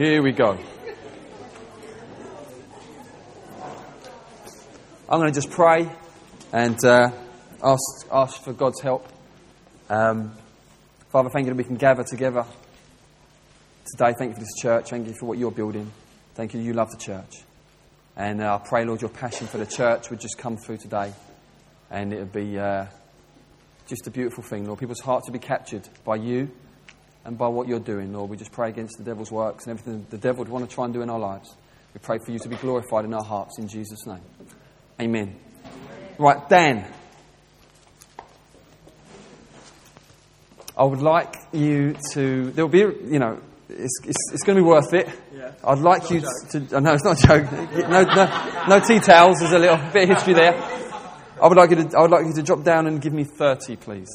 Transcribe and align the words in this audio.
Here 0.00 0.22
we 0.22 0.32
go. 0.32 0.58
I'm 5.06 5.20
going 5.20 5.30
to 5.30 5.38
just 5.38 5.50
pray 5.50 5.90
and 6.54 6.82
uh, 6.82 7.10
ask, 7.62 7.82
ask 8.10 8.42
for 8.42 8.54
God's 8.54 8.80
help. 8.80 9.06
Um, 9.90 10.32
Father, 11.10 11.28
thank 11.28 11.44
you 11.44 11.52
that 11.52 11.58
we 11.58 11.64
can 11.64 11.76
gather 11.76 12.02
together 12.02 12.46
today. 13.92 14.14
Thank 14.18 14.30
you 14.30 14.34
for 14.36 14.40
this 14.40 14.54
church. 14.58 14.88
Thank 14.88 15.06
you 15.06 15.12
for 15.20 15.26
what 15.26 15.36
you're 15.36 15.50
building. 15.50 15.92
Thank 16.34 16.54
you, 16.54 16.60
you 16.60 16.72
love 16.72 16.88
the 16.90 16.96
church. 16.96 17.34
And 18.16 18.40
uh, 18.40 18.54
I 18.54 18.66
pray, 18.66 18.86
Lord, 18.86 19.02
your 19.02 19.10
passion 19.10 19.48
for 19.48 19.58
the 19.58 19.66
church 19.66 20.08
would 20.08 20.20
just 20.22 20.38
come 20.38 20.56
through 20.56 20.78
today. 20.78 21.12
And 21.90 22.14
it 22.14 22.20
would 22.20 22.32
be 22.32 22.58
uh, 22.58 22.86
just 23.86 24.06
a 24.06 24.10
beautiful 24.10 24.44
thing, 24.44 24.64
Lord. 24.64 24.78
People's 24.78 25.00
hearts 25.00 25.28
would 25.28 25.38
be 25.38 25.46
captured 25.46 25.86
by 26.06 26.16
you 26.16 26.50
and 27.24 27.36
by 27.36 27.48
what 27.48 27.68
you're 27.68 27.80
doing, 27.80 28.12
Lord. 28.12 28.30
We 28.30 28.36
just 28.36 28.52
pray 28.52 28.68
against 28.68 28.98
the 28.98 29.04
devil's 29.04 29.30
works 29.30 29.66
and 29.66 29.78
everything 29.78 30.06
the 30.10 30.18
devil 30.18 30.44
would 30.44 30.48
want 30.50 30.68
to 30.68 30.74
try 30.74 30.84
and 30.84 30.94
do 30.94 31.02
in 31.02 31.10
our 31.10 31.18
lives. 31.18 31.54
We 31.94 32.00
pray 32.00 32.18
for 32.24 32.30
you 32.30 32.38
to 32.38 32.48
be 32.48 32.56
glorified 32.56 33.04
in 33.04 33.12
our 33.14 33.24
hearts 33.24 33.58
in 33.58 33.68
Jesus' 33.68 34.06
name. 34.06 34.22
Amen. 35.00 35.36
Right, 36.18 36.48
Dan. 36.48 36.86
I 40.76 40.84
would 40.84 41.02
like 41.02 41.34
you 41.52 41.96
to. 42.12 42.50
There'll 42.52 42.70
be, 42.70 42.78
you 42.78 43.18
know, 43.18 43.40
it's, 43.68 44.00
it's, 44.04 44.32
it's 44.32 44.42
going 44.44 44.56
to 44.56 44.62
be 44.62 44.66
worth 44.66 44.94
it. 44.94 45.08
Yeah. 45.34 45.52
I'd 45.64 45.78
like 45.78 46.10
you 46.10 46.20
to. 46.20 46.66
Oh, 46.72 46.78
no, 46.78 46.94
it's 46.94 47.04
not 47.04 47.22
a 47.22 47.26
joke. 47.26 47.52
No, 47.88 48.02
no, 48.02 48.66
no 48.68 48.80
tea 48.80 49.00
towels. 49.00 49.40
There's 49.40 49.52
a 49.52 49.58
little 49.58 49.76
bit 49.92 50.04
of 50.04 50.16
history 50.16 50.34
there. 50.34 50.54
I 51.42 51.48
would 51.48 51.56
like 51.56 51.70
you 51.70 51.76
to. 51.76 51.98
I 51.98 52.02
would 52.02 52.10
like 52.10 52.26
you 52.26 52.32
to 52.34 52.42
drop 52.42 52.62
down 52.62 52.86
and 52.86 53.00
give 53.00 53.12
me 53.12 53.24
thirty, 53.24 53.76
please. 53.76 54.08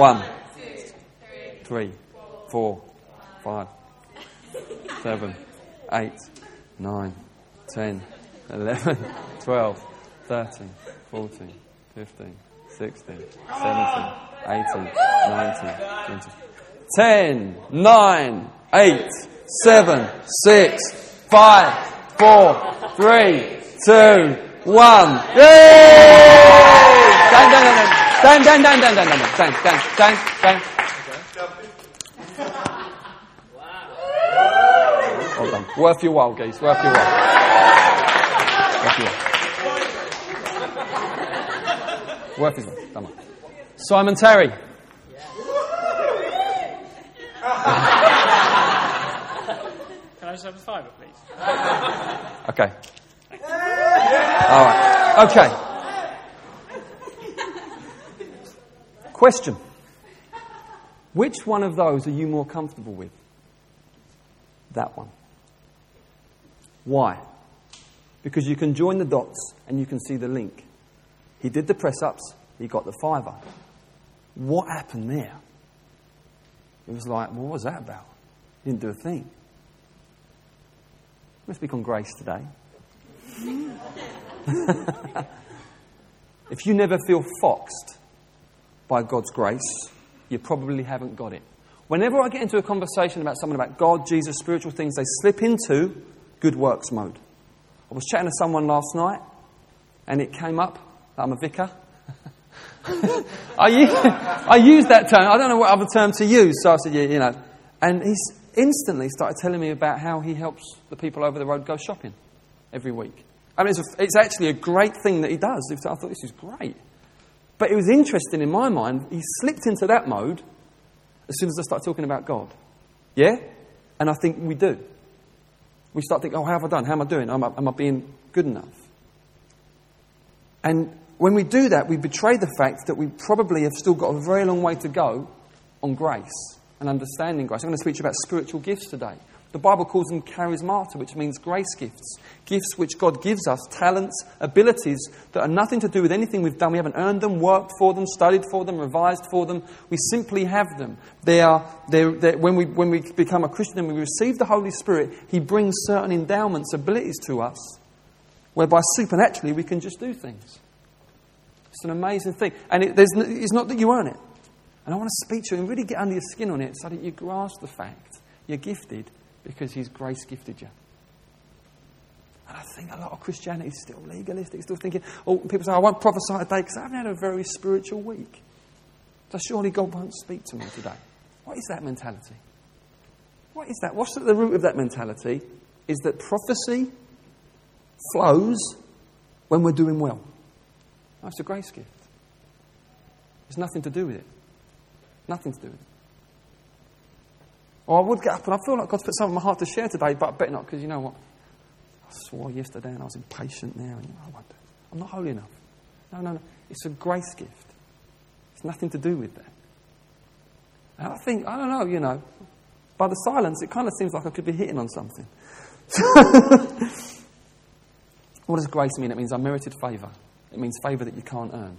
One, 0.00 0.24
three, 1.62 1.92
four, 2.48 2.80
five, 3.44 3.66
seven, 5.02 5.36
eight, 5.92 6.16
nine, 6.78 7.14
ten, 7.74 8.00
eleven, 8.48 8.96
twelve, 9.40 9.78
thirteen, 10.24 10.70
fourteen, 11.10 11.52
fifteen, 11.94 12.34
sixteen, 12.70 13.22
seventeen, 13.46 14.12
eighteen, 14.46 14.88
nineteen, 15.28 15.74
twenty. 16.06 16.30
Ten, 16.96 17.56
nine, 17.70 18.50
eight, 18.72 19.10
seven, 19.64 20.08
six, 20.42 20.80
five, 21.30 21.76
four, 22.18 22.72
three, 22.96 23.58
two, 23.84 24.34
one. 24.64 25.22
Yay! 25.36 26.50
Stand, 28.20 28.44
stand, 28.44 28.60
stand, 28.62 28.82
stand, 28.82 28.96
stand, 29.08 29.22
stand, 29.34 29.54
stand, 29.56 29.80
stand, 29.94 30.16
stand. 30.38 30.60
Well 35.38 35.50
done. 35.50 35.64
Worth 35.78 36.02
your 36.02 36.12
while, 36.12 36.34
guys. 36.34 36.60
Worth 36.60 36.82
your 36.84 36.92
while. 36.92 37.10
Worth 38.84 38.98
your 38.98 39.08
while. 39.08 39.30
Worth 42.38 42.56
his 42.56 42.66
while. 42.66 42.76
Come 42.92 43.06
on. 43.06 43.12
Simon 43.76 44.14
Terry. 44.16 44.48
Can 44.48 44.58
I 50.28 50.32
just 50.32 50.44
have 50.44 50.56
a 50.56 50.58
fiver, 50.58 50.90
please? 50.98 51.16
Okay. 52.50 52.70
All 54.50 54.64
right. 54.66 55.24
Okay. 55.24 55.69
Question. 59.20 59.56
Which 61.12 61.46
one 61.46 61.62
of 61.62 61.76
those 61.76 62.06
are 62.06 62.10
you 62.10 62.26
more 62.26 62.46
comfortable 62.46 62.94
with? 62.94 63.10
That 64.70 64.96
one. 64.96 65.10
Why? 66.86 67.18
Because 68.22 68.46
you 68.46 68.56
can 68.56 68.74
join 68.74 68.96
the 68.96 69.04
dots 69.04 69.52
and 69.68 69.78
you 69.78 69.84
can 69.84 70.00
see 70.00 70.16
the 70.16 70.26
link. 70.26 70.64
He 71.42 71.50
did 71.50 71.66
the 71.66 71.74
press 71.74 72.00
ups, 72.02 72.32
he 72.58 72.66
got 72.66 72.86
the 72.86 72.94
fiver. 73.02 73.34
What 74.36 74.68
happened 74.68 75.10
there? 75.10 75.36
It 76.88 76.94
was 76.94 77.06
like, 77.06 77.30
well, 77.32 77.42
what 77.42 77.52
was 77.52 77.64
that 77.64 77.76
about? 77.76 78.06
He 78.64 78.70
didn't 78.70 78.80
do 78.80 78.88
a 78.88 78.94
thing. 78.94 79.28
Let's 81.46 81.58
speak 81.58 81.74
on 81.74 81.82
grace 81.82 82.14
today. 82.16 82.40
if 86.50 86.64
you 86.64 86.72
never 86.72 86.96
feel 87.06 87.22
foxed 87.42 87.98
by 88.90 89.02
God's 89.04 89.30
grace, 89.30 89.88
you 90.28 90.38
probably 90.38 90.82
haven't 90.82 91.16
got 91.16 91.32
it. 91.32 91.42
Whenever 91.86 92.20
I 92.20 92.28
get 92.28 92.42
into 92.42 92.58
a 92.58 92.62
conversation 92.62 93.22
about 93.22 93.38
someone 93.38 93.58
about 93.58 93.78
God, 93.78 94.06
Jesus, 94.06 94.36
spiritual 94.36 94.72
things, 94.72 94.96
they 94.96 95.04
slip 95.20 95.42
into 95.42 96.02
good 96.40 96.56
works 96.56 96.92
mode. 96.92 97.18
I 97.90 97.94
was 97.94 98.04
chatting 98.04 98.26
to 98.26 98.32
someone 98.38 98.66
last 98.66 98.94
night, 98.94 99.20
and 100.06 100.20
it 100.20 100.32
came 100.32 100.60
up 100.60 100.78
that 101.16 101.22
I'm 101.22 101.32
a 101.32 101.36
vicar. 101.36 101.70
I, 103.58 103.68
use, 103.68 103.90
I 103.92 104.56
use 104.56 104.86
that 104.86 105.08
term. 105.08 105.22
I 105.22 105.38
don't 105.38 105.48
know 105.48 105.58
what 105.58 105.70
other 105.70 105.86
term 105.92 106.12
to 106.12 106.24
use, 106.24 106.62
so 106.62 106.72
I 106.72 106.76
said, 106.76 106.94
yeah, 106.94 107.02
you 107.02 107.18
know. 107.18 107.34
And 107.80 108.02
he 108.02 108.14
instantly 108.56 109.08
started 109.08 109.36
telling 109.40 109.60
me 109.60 109.70
about 109.70 110.00
how 110.00 110.20
he 110.20 110.34
helps 110.34 110.62
the 110.90 110.96
people 110.96 111.24
over 111.24 111.38
the 111.38 111.46
road 111.46 111.64
go 111.64 111.76
shopping 111.76 112.14
every 112.72 112.92
week. 112.92 113.24
I 113.56 113.62
mean, 113.62 113.70
it's, 113.70 113.78
a, 113.78 114.02
it's 114.02 114.16
actually 114.16 114.48
a 114.48 114.52
great 114.52 114.96
thing 115.02 115.20
that 115.22 115.30
he 115.30 115.36
does. 115.36 115.72
I 115.72 115.94
thought 115.94 116.08
this 116.08 116.24
is 116.24 116.32
great. 116.32 116.76
But 117.60 117.70
it 117.70 117.76
was 117.76 117.90
interesting 117.90 118.40
in 118.40 118.50
my 118.50 118.70
mind, 118.70 119.08
he 119.10 119.20
slipped 119.40 119.66
into 119.66 119.86
that 119.88 120.08
mode 120.08 120.42
as 121.28 121.38
soon 121.38 121.50
as 121.50 121.58
I 121.58 121.62
started 121.62 121.84
talking 121.84 122.04
about 122.06 122.24
God. 122.24 122.48
Yeah? 123.14 123.36
And 124.00 124.08
I 124.08 124.14
think 124.14 124.38
we 124.40 124.54
do. 124.54 124.78
We 125.92 126.00
start 126.00 126.22
thinking, 126.22 126.40
oh, 126.40 126.44
how 126.44 126.52
have 126.52 126.64
I 126.64 126.68
done? 126.68 126.86
How 126.86 126.92
am 126.92 127.02
I 127.02 127.04
doing? 127.04 127.28
Am 127.28 127.44
I, 127.44 127.52
am 127.54 127.68
I 127.68 127.70
being 127.72 128.14
good 128.32 128.46
enough? 128.46 128.72
And 130.64 130.98
when 131.18 131.34
we 131.34 131.42
do 131.42 131.68
that, 131.68 131.86
we 131.86 131.98
betray 131.98 132.38
the 132.38 132.50
fact 132.56 132.86
that 132.86 132.94
we 132.94 133.08
probably 133.08 133.64
have 133.64 133.72
still 133.72 133.94
got 133.94 134.14
a 134.14 134.20
very 134.24 134.46
long 134.46 134.62
way 134.62 134.76
to 134.76 134.88
go 134.88 135.28
on 135.82 135.94
grace 135.94 136.32
and 136.80 136.88
understanding 136.88 137.46
grace. 137.46 137.62
I'm 137.62 137.68
going 137.68 137.76
to 137.76 137.82
speak 137.82 137.96
to 137.96 137.98
you 137.98 138.04
about 138.04 138.14
spiritual 138.24 138.60
gifts 138.60 138.88
today. 138.88 139.16
The 139.52 139.58
Bible 139.58 139.84
calls 139.84 140.06
them 140.06 140.22
charismata, 140.22 140.94
which 140.94 141.16
means 141.16 141.36
grace 141.36 141.74
gifts. 141.76 142.18
Gifts 142.46 142.74
which 142.76 142.96
God 142.98 143.20
gives 143.20 143.48
us, 143.48 143.58
talents, 143.70 144.24
abilities 144.38 145.00
that 145.32 145.40
are 145.40 145.48
nothing 145.48 145.80
to 145.80 145.88
do 145.88 146.02
with 146.02 146.12
anything 146.12 146.42
we've 146.42 146.56
done. 146.56 146.70
We 146.70 146.78
haven't 146.78 146.94
earned 146.94 147.20
them, 147.20 147.40
worked 147.40 147.72
for 147.76 147.92
them, 147.92 148.06
studied 148.06 148.44
for 148.48 148.64
them, 148.64 148.78
revised 148.78 149.24
for 149.28 149.46
them. 149.46 149.64
We 149.88 149.96
simply 150.10 150.44
have 150.44 150.78
them. 150.78 150.98
They 151.24 151.40
are, 151.40 151.68
they're, 151.88 152.12
they're, 152.12 152.38
when, 152.38 152.54
we, 152.54 152.66
when 152.66 152.90
we 152.90 153.00
become 153.00 153.42
a 153.42 153.48
Christian 153.48 153.80
and 153.80 153.88
we 153.88 153.98
receive 153.98 154.38
the 154.38 154.44
Holy 154.44 154.70
Spirit, 154.70 155.10
He 155.28 155.40
brings 155.40 155.74
certain 155.80 156.12
endowments, 156.12 156.72
abilities 156.72 157.18
to 157.26 157.40
us, 157.40 157.78
whereby 158.54 158.80
supernaturally 158.94 159.52
we 159.52 159.64
can 159.64 159.80
just 159.80 159.98
do 159.98 160.14
things. 160.14 160.60
It's 161.72 161.84
an 161.84 161.90
amazing 161.90 162.34
thing. 162.34 162.52
And 162.70 162.84
it, 162.84 162.94
it's 162.96 163.52
not 163.52 163.66
that 163.66 163.78
you 163.80 163.90
earn 163.90 164.06
it. 164.06 164.16
And 164.86 164.94
I 164.94 164.96
want 164.96 165.08
to 165.08 165.26
speak 165.26 165.42
to 165.44 165.56
you 165.56 165.60
and 165.60 165.68
really 165.68 165.84
get 165.84 165.98
under 165.98 166.14
your 166.14 166.22
skin 166.30 166.50
on 166.50 166.60
it 166.60 166.74
so 166.76 166.88
that 166.88 167.00
you 167.00 167.10
grasp 167.10 167.60
the 167.60 167.66
fact 167.66 168.18
you're 168.46 168.58
gifted 168.58 169.10
because 169.44 169.72
He's 169.72 169.88
grace 169.88 170.24
gifted 170.24 170.60
you. 170.60 170.68
And 172.48 172.56
I 172.56 172.62
think 172.74 172.90
a 172.92 172.96
lot 172.96 173.12
of 173.12 173.20
Christianity 173.20 173.68
is 173.68 173.80
still 173.80 174.02
legalistic, 174.06 174.62
still 174.62 174.76
thinking, 174.76 175.02
oh, 175.26 175.38
people 175.38 175.62
say, 175.62 175.72
I 175.72 175.78
won't 175.78 176.00
prophesy 176.00 176.38
today 176.38 176.62
because 176.62 176.76
I 176.76 176.82
haven't 176.82 176.96
had 176.96 177.06
a 177.06 177.14
very 177.14 177.44
spiritual 177.44 178.02
week. 178.02 178.42
So 179.30 179.38
surely 179.38 179.70
God 179.70 179.94
won't 179.94 180.14
speak 180.14 180.44
to 180.46 180.56
me 180.56 180.64
today. 180.74 180.96
What 181.44 181.56
is 181.56 181.64
that 181.68 181.84
mentality? 181.84 182.34
What 183.54 183.68
is 183.68 183.78
that? 183.82 183.94
What's 183.94 184.16
at 184.16 184.24
the 184.24 184.34
root 184.34 184.54
of 184.54 184.62
that 184.62 184.76
mentality? 184.76 185.42
Is 185.86 185.98
that 185.98 186.18
prophecy 186.18 186.90
flows 188.12 188.58
when 189.48 189.62
we're 189.62 189.72
doing 189.72 189.98
well. 189.98 190.20
That's 191.22 191.38
a 191.40 191.42
grace 191.42 191.70
gift. 191.70 191.88
There's 193.48 193.58
nothing 193.58 193.82
to 193.82 193.90
do 193.90 194.06
with 194.06 194.16
it. 194.16 194.24
Nothing 195.28 195.52
to 195.52 195.60
do 195.60 195.66
with 195.66 195.74
it. 195.80 195.86
Or 197.90 197.98
I 197.98 198.02
would 198.02 198.22
get 198.22 198.34
up 198.34 198.44
and 198.44 198.54
I 198.54 198.58
feel 198.64 198.78
like 198.78 198.88
God's 198.88 199.02
put 199.02 199.16
something 199.16 199.32
in 199.32 199.34
my 199.34 199.40
heart 199.40 199.58
to 199.58 199.66
share 199.66 199.88
today, 199.88 200.14
but 200.14 200.28
I 200.28 200.30
better 200.30 200.52
not 200.52 200.64
because 200.64 200.80
you 200.80 200.86
know 200.86 201.00
what? 201.00 201.14
I 202.08 202.12
swore 202.12 202.48
yesterday 202.48 202.90
and 202.90 203.00
I 203.00 203.04
was 203.04 203.16
impatient 203.16 203.74
now. 203.76 203.98
And, 203.98 204.14
I 204.24 204.30
won't. 204.30 204.46
I'm 204.92 205.00
not 205.00 205.08
holy 205.08 205.30
enough. 205.30 205.50
No, 206.12 206.20
no, 206.20 206.32
no. 206.34 206.40
It's 206.70 206.86
a 206.86 206.90
grace 206.90 207.34
gift. 207.34 207.66
It's 208.54 208.62
nothing 208.62 208.90
to 208.90 208.98
do 208.98 209.16
with 209.16 209.34
that. 209.34 209.52
And 210.98 211.08
I 211.08 211.16
think, 211.24 211.48
I 211.48 211.56
don't 211.56 211.68
know, 211.68 211.84
you 211.84 211.98
know, 211.98 212.22
by 212.96 213.08
the 213.08 213.16
silence, 213.16 213.60
it 213.60 213.70
kind 213.70 213.88
of 213.88 213.92
seems 213.98 214.12
like 214.12 214.24
I 214.24 214.30
could 214.30 214.44
be 214.44 214.52
hitting 214.52 214.78
on 214.78 214.88
something. 214.88 215.26
what 218.46 218.54
does 218.54 218.68
grace 218.68 218.98
mean? 218.98 219.10
It 219.10 219.16
means 219.16 219.32
unmerited 219.32 219.74
favour. 219.82 220.10
It 220.52 220.60
means 220.60 220.78
favour 220.84 221.04
that 221.06 221.16
you 221.16 221.22
can't 221.22 221.52
earn. 221.52 221.76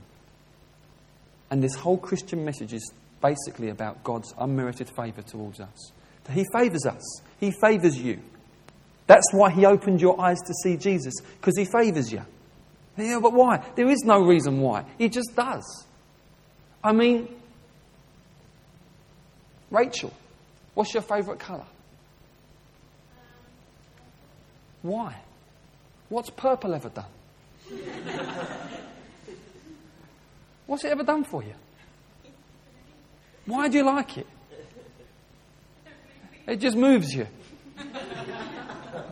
And 1.50 1.64
this 1.64 1.76
whole 1.76 1.98
Christian 1.98 2.44
message 2.44 2.74
is 2.74 2.92
basically 3.22 3.70
about 3.70 4.04
God's 4.04 4.34
unmerited 4.38 4.90
favour 4.94 5.22
towards 5.22 5.62
us. 5.62 5.94
He 6.32 6.46
favours 6.54 6.86
us, 6.86 7.22
He 7.40 7.52
favours 7.52 7.98
you. 7.98 8.20
That's 9.08 9.34
why 9.34 9.52
He 9.52 9.66
opened 9.66 10.02
your 10.02 10.20
eyes 10.22 10.40
to 10.46 10.54
see 10.64 10.78
Jesus, 10.78 11.14
because 11.40 11.58
He 11.58 11.66
favours 11.66 12.12
you. 12.12 12.26
Yeah, 12.98 13.20
but 13.22 13.34
why? 13.34 13.64
There 13.76 13.90
is 13.90 14.04
no 14.04 14.22
reason 14.22 14.60
why. 14.60 14.86
He 14.98 15.10
just 15.10 15.36
does. 15.36 15.86
I 16.84 16.92
mean, 16.94 17.28
Rachel, 19.70 20.14
what's 20.74 20.94
your 20.94 21.04
favourite 21.04 21.40
colour? 21.40 21.66
Why? 24.82 25.16
What's 26.10 26.30
purple 26.30 26.74
ever 26.74 26.90
done? 26.90 27.06
What's 30.66 30.84
it 30.86 30.92
ever 30.92 31.04
done 31.04 31.24
for 31.26 31.44
you? 31.44 31.54
Why 33.46 33.68
do 33.68 33.78
you 33.78 33.84
like 33.84 34.18
it? 34.18 34.28
It 36.48 36.58
just 36.58 36.76
moves 36.76 37.14
you. 37.14 37.28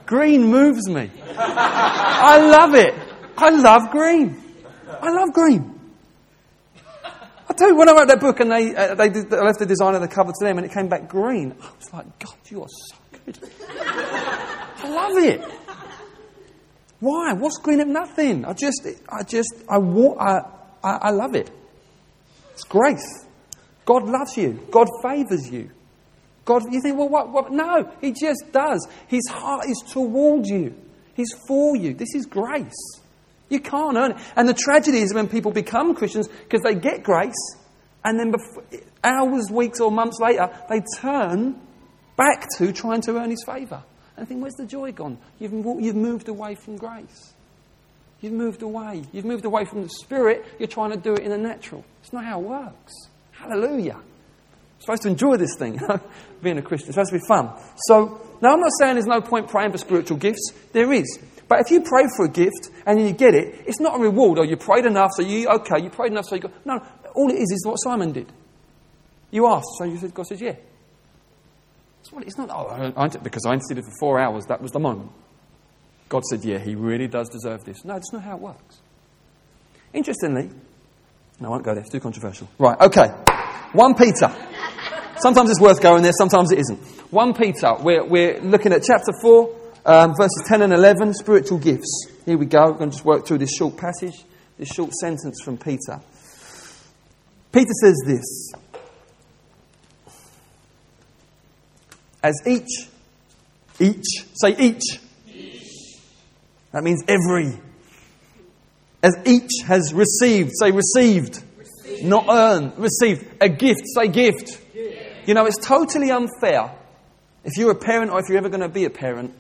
Green 0.06 0.44
moves 0.46 0.90
me. 0.90 1.12
I 1.38 2.38
love 2.40 2.74
it. 2.74 2.94
I 3.38 3.50
love 3.52 3.92
green. 3.92 4.42
I 5.02 5.12
love 5.12 5.34
green. 5.34 5.80
I 7.48 7.54
tell 7.54 7.70
you, 7.70 7.76
when 7.76 7.90
I 7.90 7.94
wrote 7.94 8.08
that 8.08 8.20
book 8.20 8.40
and 8.40 8.52
they, 8.52 8.76
uh, 8.76 8.96
they, 8.96 9.10
did, 9.10 9.32
left 9.32 9.60
the 9.60 9.66
design 9.66 9.96
of 9.96 10.02
the 10.02 10.08
cover 10.08 10.32
to 10.32 10.46
them 10.46 10.58
and 10.58 10.66
it 10.66 10.74
came 10.74 10.88
back 10.88 11.08
green, 11.08 11.54
I 11.62 11.72
was 11.78 11.94
like, 11.94 12.20
God, 12.20 12.36
you 12.50 12.62
are 12.62 12.68
so 12.70 12.96
good. 13.26 13.40
I 13.80 14.90
love 14.90 15.24
it. 15.24 15.42
Why? 17.00 17.34
What's 17.34 17.58
green 17.58 17.80
of 17.80 17.88
nothing? 17.88 18.46
I 18.46 18.54
just, 18.54 18.86
I 19.10 19.24
just, 19.24 19.54
I, 19.70 19.78
I, 19.78 20.40
I, 20.84 20.98
I 21.02 21.10
love 21.12 21.36
it. 21.36 21.50
It's 22.54 22.64
grace. 22.64 23.26
God 23.86 24.04
loves 24.08 24.38
you. 24.38 24.60
God 24.70 24.88
favours 25.02 25.50
you. 25.50 25.72
God, 26.50 26.64
you 26.72 26.82
think, 26.82 26.98
well, 26.98 27.08
what, 27.08 27.30
what? 27.30 27.52
No, 27.52 27.92
He 28.02 28.12
just 28.12 28.52
does. 28.52 28.88
His 29.06 29.22
heart 29.30 29.66
is 29.70 29.84
towards 29.92 30.50
you. 30.50 30.74
He's 31.14 31.32
for 31.48 31.76
you. 31.76 31.94
This 31.94 32.16
is 32.16 32.26
grace. 32.26 32.74
You 33.50 33.60
can't 33.60 33.96
earn 33.96 34.14
it. 34.14 34.18
And 34.36 34.50
the 34.50 34.56
tragedy 34.56 34.98
is 34.98 35.14
when 35.14 35.28
people 35.28 35.52
become 35.52 35.94
Christians 35.94 36.28
because 36.28 36.62
they 36.64 36.74
get 36.74 37.04
grace, 37.04 37.56
and 38.04 38.20
then 38.20 38.32
before, 38.32 38.64
hours, 39.04 39.52
weeks, 39.52 39.80
or 39.80 39.92
months 39.92 40.18
later, 40.20 40.50
they 40.70 40.82
turn 40.98 41.62
back 42.18 42.48
to 42.58 42.74
trying 42.74 43.02
to 43.02 43.20
earn 43.20 43.30
His 43.30 43.44
favour. 43.46 43.84
And 44.18 44.24
I 44.24 44.26
think, 44.26 44.42
where's 44.42 44.56
the 44.56 44.66
joy 44.66 44.92
gone? 44.92 45.20
You've, 45.38 45.54
you've 45.54 45.96
moved 45.96 46.30
away 46.30 46.56
from 46.56 46.78
grace. 46.78 47.34
You've 48.22 48.34
moved 48.34 48.64
away. 48.64 49.04
You've 49.12 49.26
moved 49.26 49.46
away 49.46 49.66
from 49.66 49.84
the 49.84 49.90
Spirit. 49.90 50.48
You're 50.58 50.68
trying 50.68 50.94
to 50.94 50.98
do 50.98 51.14
it 51.14 51.20
in 51.20 51.30
the 51.30 51.38
natural. 51.38 51.86
It's 52.02 52.12
not 52.12 52.26
how 52.26 52.42
it 52.42 52.48
works. 52.48 52.94
Hallelujah. 53.34 54.00
Supposed 54.80 55.02
to 55.04 55.10
enjoy 55.10 55.36
this 55.38 55.56
thing, 55.58 55.80
being 56.42 56.58
a 56.58 56.62
Christian. 56.62 56.90
It's 56.90 56.96
supposed 56.96 57.12
to 57.12 57.20
be 57.20 57.26
fun. 57.28 57.52
So, 57.88 58.22
now 58.42 58.54
I'm 58.54 58.60
not 58.62 58.72
saying 58.80 58.96
there's 58.96 59.06
no 59.06 59.22
point 59.22 59.50
praying 59.50 59.72
for 59.72 59.78
spiritual 59.78 60.18
gifts. 60.18 60.54
There 60.72 60.92
is. 60.94 61.20
But 61.50 61.62
if 61.62 61.72
you 61.72 61.82
pray 61.82 62.04
for 62.16 62.26
a 62.26 62.30
gift 62.30 62.70
and 62.86 63.02
you 63.02 63.12
get 63.12 63.34
it, 63.34 63.64
it's 63.66 63.80
not 63.80 64.00
a 64.00 64.00
reward. 64.00 64.40
Oh, 64.40 64.44
you 64.44 64.56
prayed 64.56 64.86
enough, 64.86 65.12
so 65.16 65.24
you, 65.24 65.50
okay, 65.50 65.82
you 65.82 65.90
prayed 65.90 66.12
enough, 66.12 66.26
so 66.26 66.36
you 66.36 66.42
got. 66.42 66.66
No, 66.66 66.80
all 67.16 67.30
it 67.30 67.36
is 67.36 67.52
is 67.52 67.66
what 67.66 67.76
Simon 67.78 68.12
did. 68.12 68.32
You 69.32 69.48
asked, 69.48 69.68
so 69.78 69.84
you 69.84 69.98
said, 69.98 70.14
God 70.14 70.28
says, 70.28 70.42
yeah. 70.42 70.56
It's, 72.02 72.12
what, 72.12 72.24
it's 72.24 72.38
not, 72.38 72.50
oh, 72.52 72.94
I, 72.96 73.08
because 73.08 73.46
I 73.46 73.54
interceded 73.54 73.84
for 73.84 73.92
four 74.00 74.20
hours, 74.20 74.46
that 74.46 74.62
was 74.62 74.72
the 74.72 74.80
moment. 74.80 75.12
God 76.08 76.24
said, 76.26 76.44
yeah, 76.44 76.58
he 76.58 76.76
really 76.76 77.08
does 77.08 77.30
deserve 77.30 77.64
this. 77.66 77.84
No, 77.84 77.94
that's 77.94 78.12
not 78.14 78.24
how 78.24 78.36
it 78.36 78.42
works. 78.42 78.80
Interestingly, 79.94 80.50
no, 81.40 81.48
I 81.48 81.50
won't 81.50 81.64
go 81.64 81.74
there, 81.74 81.82
it's 81.82 81.92
too 81.92 82.00
controversial. 82.00 82.48
Right, 82.58 82.80
okay. 82.80 83.08
1 83.74 83.96
Peter. 83.96 84.36
Sometimes 85.22 85.50
it's 85.50 85.60
worth 85.60 85.82
going 85.82 86.02
there, 86.02 86.14
sometimes 86.18 86.52
it 86.52 86.60
isn't. 86.60 86.80
1 87.12 87.34
Peter, 87.34 87.76
we're, 87.82 88.06
we're 88.06 88.40
looking 88.42 88.72
at 88.72 88.84
chapter 88.84 89.12
4, 89.22 89.56
um, 89.86 90.14
verses 90.18 90.44
10 90.48 90.62
and 90.62 90.72
11, 90.72 91.14
spiritual 91.14 91.58
gifts. 91.58 92.08
Here 92.26 92.38
we 92.38 92.46
go. 92.46 92.68
We're 92.68 92.78
going 92.78 92.92
to 92.92 92.96
just 92.96 93.06
work 93.06 93.26
through 93.28 93.40
this 93.40 93.54
short 93.54 93.76
passage, 93.76 94.16
this 94.58 94.70
short 94.70 94.94
sentence 94.94 95.42
from 95.44 95.58
Peter. 95.58 96.00
Peter 97.52 97.72
says 97.82 98.02
this 98.06 98.54
As 102.22 102.36
each, 102.46 102.88
each, 103.80 104.06
say 104.34 104.56
each. 104.58 105.00
each. 105.28 105.64
That 106.72 106.84
means 106.84 107.04
every. 107.08 107.60
As 109.02 109.16
each 109.26 109.64
has 109.66 109.94
received, 109.94 110.52
say 110.54 110.72
received. 110.72 111.42
received. 111.58 112.06
Not 112.06 112.26
earned, 112.30 112.78
received. 112.78 113.26
A 113.42 113.50
gift, 113.50 113.82
say 113.96 114.08
gift. 114.10 114.62
You 115.30 115.36
know, 115.36 115.46
it's 115.46 115.64
totally 115.64 116.10
unfair 116.10 116.72
if 117.44 117.56
you're 117.56 117.70
a 117.70 117.76
parent 117.76 118.12
or 118.12 118.20
if 118.20 118.26
you're 118.28 118.40
ever 118.40 118.50
going 118.50 118.62
to 118.62 118.68
be 118.68 118.86
a 118.86 118.90
parent 118.90 119.32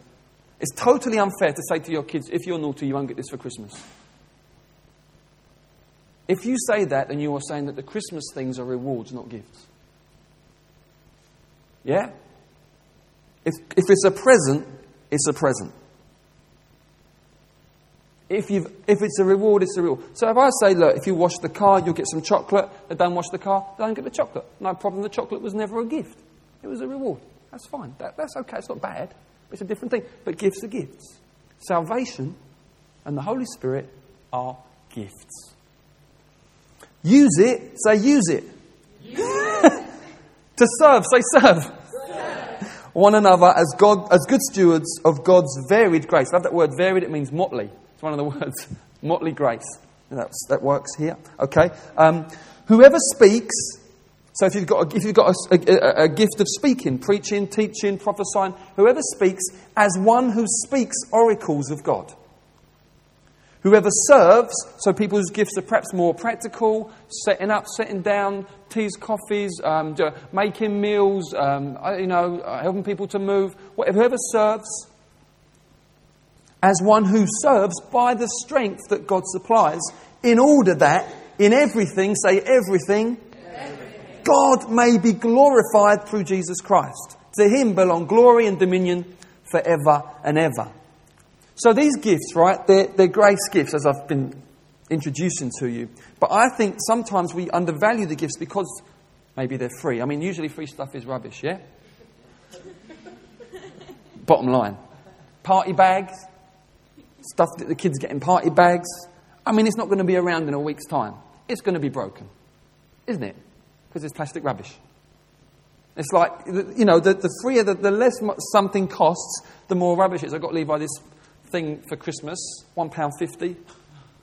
it's 0.59 0.71
totally 0.75 1.17
unfair 1.17 1.51
to 1.51 1.61
say 1.67 1.79
to 1.79 1.91
your 1.91 2.03
kids, 2.03 2.29
if 2.29 2.45
you're 2.45 2.59
naughty, 2.59 2.85
you 2.85 2.93
won't 2.93 3.07
get 3.07 3.17
this 3.17 3.29
for 3.29 3.37
Christmas. 3.37 3.73
If 6.27 6.45
you 6.45 6.57
say 6.67 6.85
that, 6.85 7.07
then 7.07 7.19
you 7.19 7.33
are 7.35 7.41
saying 7.41 7.65
that 7.65 7.75
the 7.75 7.83
Christmas 7.83 8.25
things 8.33 8.59
are 8.59 8.65
rewards, 8.65 9.11
not 9.11 9.29
gifts. 9.29 9.65
Yeah? 11.83 12.11
If, 13.45 13.55
if 13.75 13.85
it's 13.89 14.03
a 14.03 14.11
present, 14.11 14.67
it's 15.09 15.27
a 15.27 15.33
present. 15.33 15.73
If, 18.29 18.51
you've, 18.51 18.71
if 18.87 19.01
it's 19.01 19.17
a 19.19 19.25
reward, 19.25 19.63
it's 19.63 19.75
a 19.75 19.81
reward. 19.81 20.01
So 20.15 20.29
if 20.29 20.37
I 20.37 20.49
say, 20.61 20.75
look, 20.75 20.95
if 20.95 21.07
you 21.07 21.15
wash 21.15 21.39
the 21.39 21.49
car, 21.49 21.79
you'll 21.79 21.95
get 21.95 22.07
some 22.07 22.21
chocolate. 22.21 22.69
They 22.87 22.95
don't 22.95 23.15
wash 23.15 23.29
the 23.29 23.39
car, 23.39 23.65
they 23.77 23.83
don't 23.83 23.95
get 23.95 24.03
the 24.03 24.11
chocolate. 24.11 24.45
No 24.59 24.75
problem, 24.75 25.01
the 25.01 25.09
chocolate 25.09 25.41
was 25.41 25.55
never 25.55 25.79
a 25.81 25.85
gift. 25.85 26.17
It 26.61 26.67
was 26.67 26.81
a 26.81 26.87
reward. 26.87 27.21
That's 27.51 27.65
fine. 27.67 27.95
That, 27.97 28.17
that's 28.17 28.35
okay, 28.37 28.57
it's 28.57 28.69
not 28.69 28.81
bad. 28.81 29.13
It's 29.51 29.61
a 29.61 29.65
different 29.65 29.91
thing. 29.91 30.03
But 30.23 30.37
gifts 30.37 30.63
are 30.63 30.67
gifts. 30.67 31.17
Salvation 31.57 32.35
and 33.05 33.17
the 33.17 33.21
Holy 33.21 33.45
Spirit 33.45 33.89
are 34.31 34.57
gifts. 34.93 35.53
Use 37.01 37.39
it, 37.39 37.77
say 37.83 37.95
use 37.95 38.29
it. 38.29 38.43
Use 39.01 39.17
it. 39.19 39.87
to 40.57 40.67
serve, 40.77 41.05
say 41.11 41.21
serve. 41.39 41.63
serve. 41.63 42.91
One 42.93 43.15
another 43.15 43.53
as, 43.55 43.73
God, 43.77 44.11
as 44.11 44.25
good 44.27 44.41
stewards 44.41 44.99
of 45.03 45.23
God's 45.23 45.57
varied 45.69 46.07
grace. 46.07 46.27
I 46.31 46.37
love 46.37 46.43
that 46.43 46.53
word 46.53 46.71
varied, 46.77 47.03
it 47.03 47.09
means 47.09 47.31
motley. 47.31 47.69
It's 47.99 48.03
one 48.03 48.13
of 48.13 48.17
the 48.17 48.23
words. 48.39 48.67
motley 49.01 49.33
grace. 49.33 49.77
That's, 50.09 50.45
that 50.47 50.61
works 50.61 50.95
here. 50.97 51.17
Okay. 51.37 51.69
Um, 51.97 52.27
whoever 52.65 52.95
speaks 53.13 53.53
so 54.31 54.45
if 54.45 54.55
you've 54.55 54.67
got, 54.67 54.93
a, 54.93 54.95
if 54.95 55.03
you've 55.03 55.15
got 55.15 55.35
a, 55.51 56.01
a, 56.01 56.03
a, 56.05 56.07
gift 56.07 56.39
of 56.39 56.47
speaking, 56.47 56.97
preaching, 56.97 57.45
teaching, 57.45 57.97
prophesying, 57.97 58.53
whoever 58.77 59.01
speaks 59.01 59.43
as 59.75 59.97
one 59.99 60.29
who 60.29 60.45
speaks 60.47 60.95
oracles 61.11 61.71
of 61.71 61.83
God. 61.83 62.13
Whoever 63.63 63.89
serves, 63.91 64.53
so 64.77 64.93
people 64.93 65.17
whose 65.17 65.29
gifts 65.29 65.57
are 65.57 65.61
perhaps 65.61 65.93
more 65.93 66.13
practical, 66.13 66.89
setting 67.25 67.51
up, 67.51 67.65
setting 67.67 68.01
down, 68.01 68.47
teas, 68.69 68.95
coffees, 68.95 69.59
um, 69.61 69.97
making 70.31 70.79
meals, 70.79 71.33
um, 71.33 71.77
you 71.99 72.07
know, 72.07 72.39
uh, 72.39 72.61
helping 72.61 72.85
people 72.85 73.07
to 73.07 73.19
move, 73.19 73.53
whoever 73.75 74.15
serves, 74.31 74.87
as 76.61 76.81
one 76.81 77.05
who 77.05 77.25
serves 77.41 77.79
by 77.91 78.13
the 78.13 78.27
strength 78.43 78.89
that 78.89 79.07
God 79.07 79.23
supplies, 79.25 79.81
in 80.23 80.39
order 80.39 80.75
that 80.75 81.13
in 81.37 81.53
everything, 81.53 82.15
say 82.15 82.39
everything, 82.39 83.17
God 84.23 84.69
may 84.69 84.97
be 84.97 85.13
glorified 85.13 86.07
through 86.07 86.25
Jesus 86.25 86.59
Christ. 86.61 87.17
To 87.37 87.47
him 87.47 87.73
belong 87.73 88.05
glory 88.05 88.45
and 88.45 88.59
dominion 88.59 89.05
forever 89.49 90.03
and 90.23 90.37
ever. 90.37 90.71
So 91.55 91.73
these 91.73 91.97
gifts, 91.97 92.33
right, 92.35 92.65
they're, 92.67 92.87
they're 92.87 93.07
grace 93.07 93.47
gifts, 93.51 93.73
as 93.73 93.85
I've 93.85 94.07
been 94.07 94.33
introducing 94.89 95.51
to 95.59 95.67
you. 95.67 95.89
But 96.19 96.31
I 96.31 96.49
think 96.49 96.75
sometimes 96.79 97.33
we 97.33 97.49
undervalue 97.49 98.05
the 98.05 98.15
gifts 98.15 98.37
because 98.37 98.81
maybe 99.35 99.57
they're 99.57 99.69
free. 99.81 100.01
I 100.01 100.05
mean, 100.05 100.21
usually 100.21 100.49
free 100.49 100.67
stuff 100.67 100.95
is 100.95 101.05
rubbish, 101.05 101.43
yeah? 101.43 101.59
Bottom 104.25 104.47
line. 104.47 104.77
Party 105.43 105.73
bags, 105.73 106.13
stuff 107.31 107.49
that 107.57 107.67
the 107.67 107.75
kids 107.75 107.99
get 107.99 108.11
in 108.11 108.19
party 108.19 108.49
bags. 108.49 108.87
I 109.45 109.51
mean, 109.51 109.67
it's 109.67 109.77
not 109.77 109.85
going 109.85 109.99
to 109.99 110.03
be 110.03 110.15
around 110.15 110.47
in 110.47 110.53
a 110.53 110.59
week's 110.59 110.85
time. 110.85 111.15
It's 111.47 111.61
going 111.61 111.73
to 111.73 111.79
be 111.79 111.89
broken, 111.89 112.29
isn't 113.07 113.23
it? 113.23 113.35
because 113.89 114.03
it's 114.03 114.13
plastic 114.13 114.43
rubbish. 114.43 114.73
It's 115.97 116.11
like, 116.13 116.31
you 116.45 116.85
know, 116.85 116.99
the, 116.99 117.15
the 117.15 117.29
freer, 117.41 117.63
the, 117.63 117.73
the 117.73 117.91
less 117.91 118.13
something 118.51 118.87
costs, 118.87 119.41
the 119.67 119.75
more 119.75 119.97
rubbish 119.97 120.23
it 120.23 120.27
is. 120.27 120.33
I 120.33 120.37
got 120.37 120.53
Levi 120.53 120.77
this 120.77 120.91
thing 121.51 121.81
for 121.89 121.97
Christmas, 121.97 122.39
£1.50. 122.77 123.55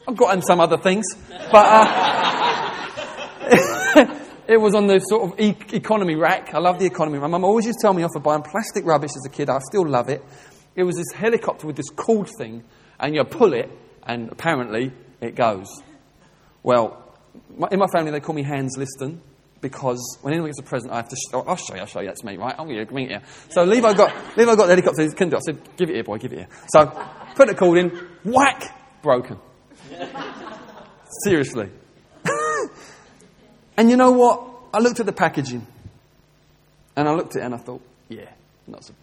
I've 0.09 0.17
got 0.17 0.35
him 0.35 0.43
some 0.43 0.61
other 0.61 0.79
things, 0.79 1.05
but 1.29 1.67
uh, 1.67 1.87
it 4.49 4.59
was 4.59 4.77
on 4.77 4.87
the 4.87 5.01
sort 5.01 5.33
of 5.33 5.41
e- 5.41 5.57
economy 5.73 6.15
rack. 6.15 6.55
I 6.55 6.59
love 6.59 6.79
the 6.79 6.87
economy. 6.87 7.19
My 7.19 7.27
mum 7.27 7.45
always 7.45 7.67
used 7.67 7.81
to 7.81 7.83
tell 7.83 7.93
me 7.93 8.05
off 8.05 8.13
for 8.15 8.21
buying 8.21 8.43
plastic 8.43 8.87
rubbish 8.87 9.11
as 9.17 9.27
a 9.27 9.29
kid. 9.29 9.51
I 9.51 9.59
still 9.69 9.85
love 9.87 10.09
it. 10.09 10.25
It 10.77 10.85
was 10.85 10.95
this 10.97 11.11
helicopter 11.13 11.67
with 11.67 11.75
this 11.77 11.91
cord 11.91 12.31
thing, 12.39 12.63
and 12.99 13.15
you 13.15 13.25
pull 13.25 13.53
it, 13.53 13.71
and 14.07 14.31
apparently 14.31 14.93
it 15.21 15.35
goes. 15.35 15.67
Well, 16.62 17.03
in 17.71 17.79
my 17.79 17.87
family, 17.87 18.11
they 18.11 18.21
call 18.21 18.35
me 18.35 18.43
Hans 18.43 18.76
Liston 18.76 19.21
because 19.61 20.19
when 20.23 20.35
anyone 20.35 20.49
gets 20.49 20.61
a 20.61 20.62
present, 20.62 20.93
I 20.93 20.97
have 20.97 21.09
to. 21.09 21.17
Sh- 21.17 21.31
oh, 21.33 21.45
I'll 21.47 21.57
show 21.57 21.75
you. 21.75 21.81
I'll 21.81 21.87
show 21.87 22.00
you. 22.00 22.09
That's 22.09 22.25
me, 22.25 22.37
right? 22.37 22.55
I'm 22.59 22.67
going 22.67 22.79
to 22.79 22.93
bring 22.93 23.07
it 23.07 23.11
here. 23.11 23.23
So 23.50 23.65
Levi 23.65 23.95
got 23.95 24.37
Levi 24.37 24.55
got 24.55 24.67
the 24.67 24.71
helicopter. 24.71 25.03
He 25.03 25.09
couldn't 25.11 25.31
do 25.31 25.37
it. 25.37 25.43
I 25.49 25.53
said, 25.53 25.76
"Give 25.76 25.91
it 25.91 25.95
here, 25.95 26.05
boy. 26.05 26.19
Give 26.19 26.33
it 26.33 26.38
here." 26.38 26.49
So 26.69 26.87
put 27.35 27.49
the 27.49 27.55
cord 27.55 27.79
in. 27.79 27.91
Whack! 28.25 29.03
Broken. 29.03 29.38
Seriously. 31.25 31.71
and 33.76 33.91
you 33.91 33.97
know 33.97 34.12
what? 34.12 34.50
I 34.75 34.79
looked 34.79 35.00
at 35.00 35.07
the 35.07 35.12
packaging. 35.12 35.67
And 36.97 37.07
I 37.07 37.12
looked 37.12 37.37
at 37.37 37.43
it 37.43 37.45
and 37.45 37.55
I 37.55 37.59
thought, 37.59 37.83
yeah, 38.09 38.31
not 38.67 38.85
so, 38.85 38.95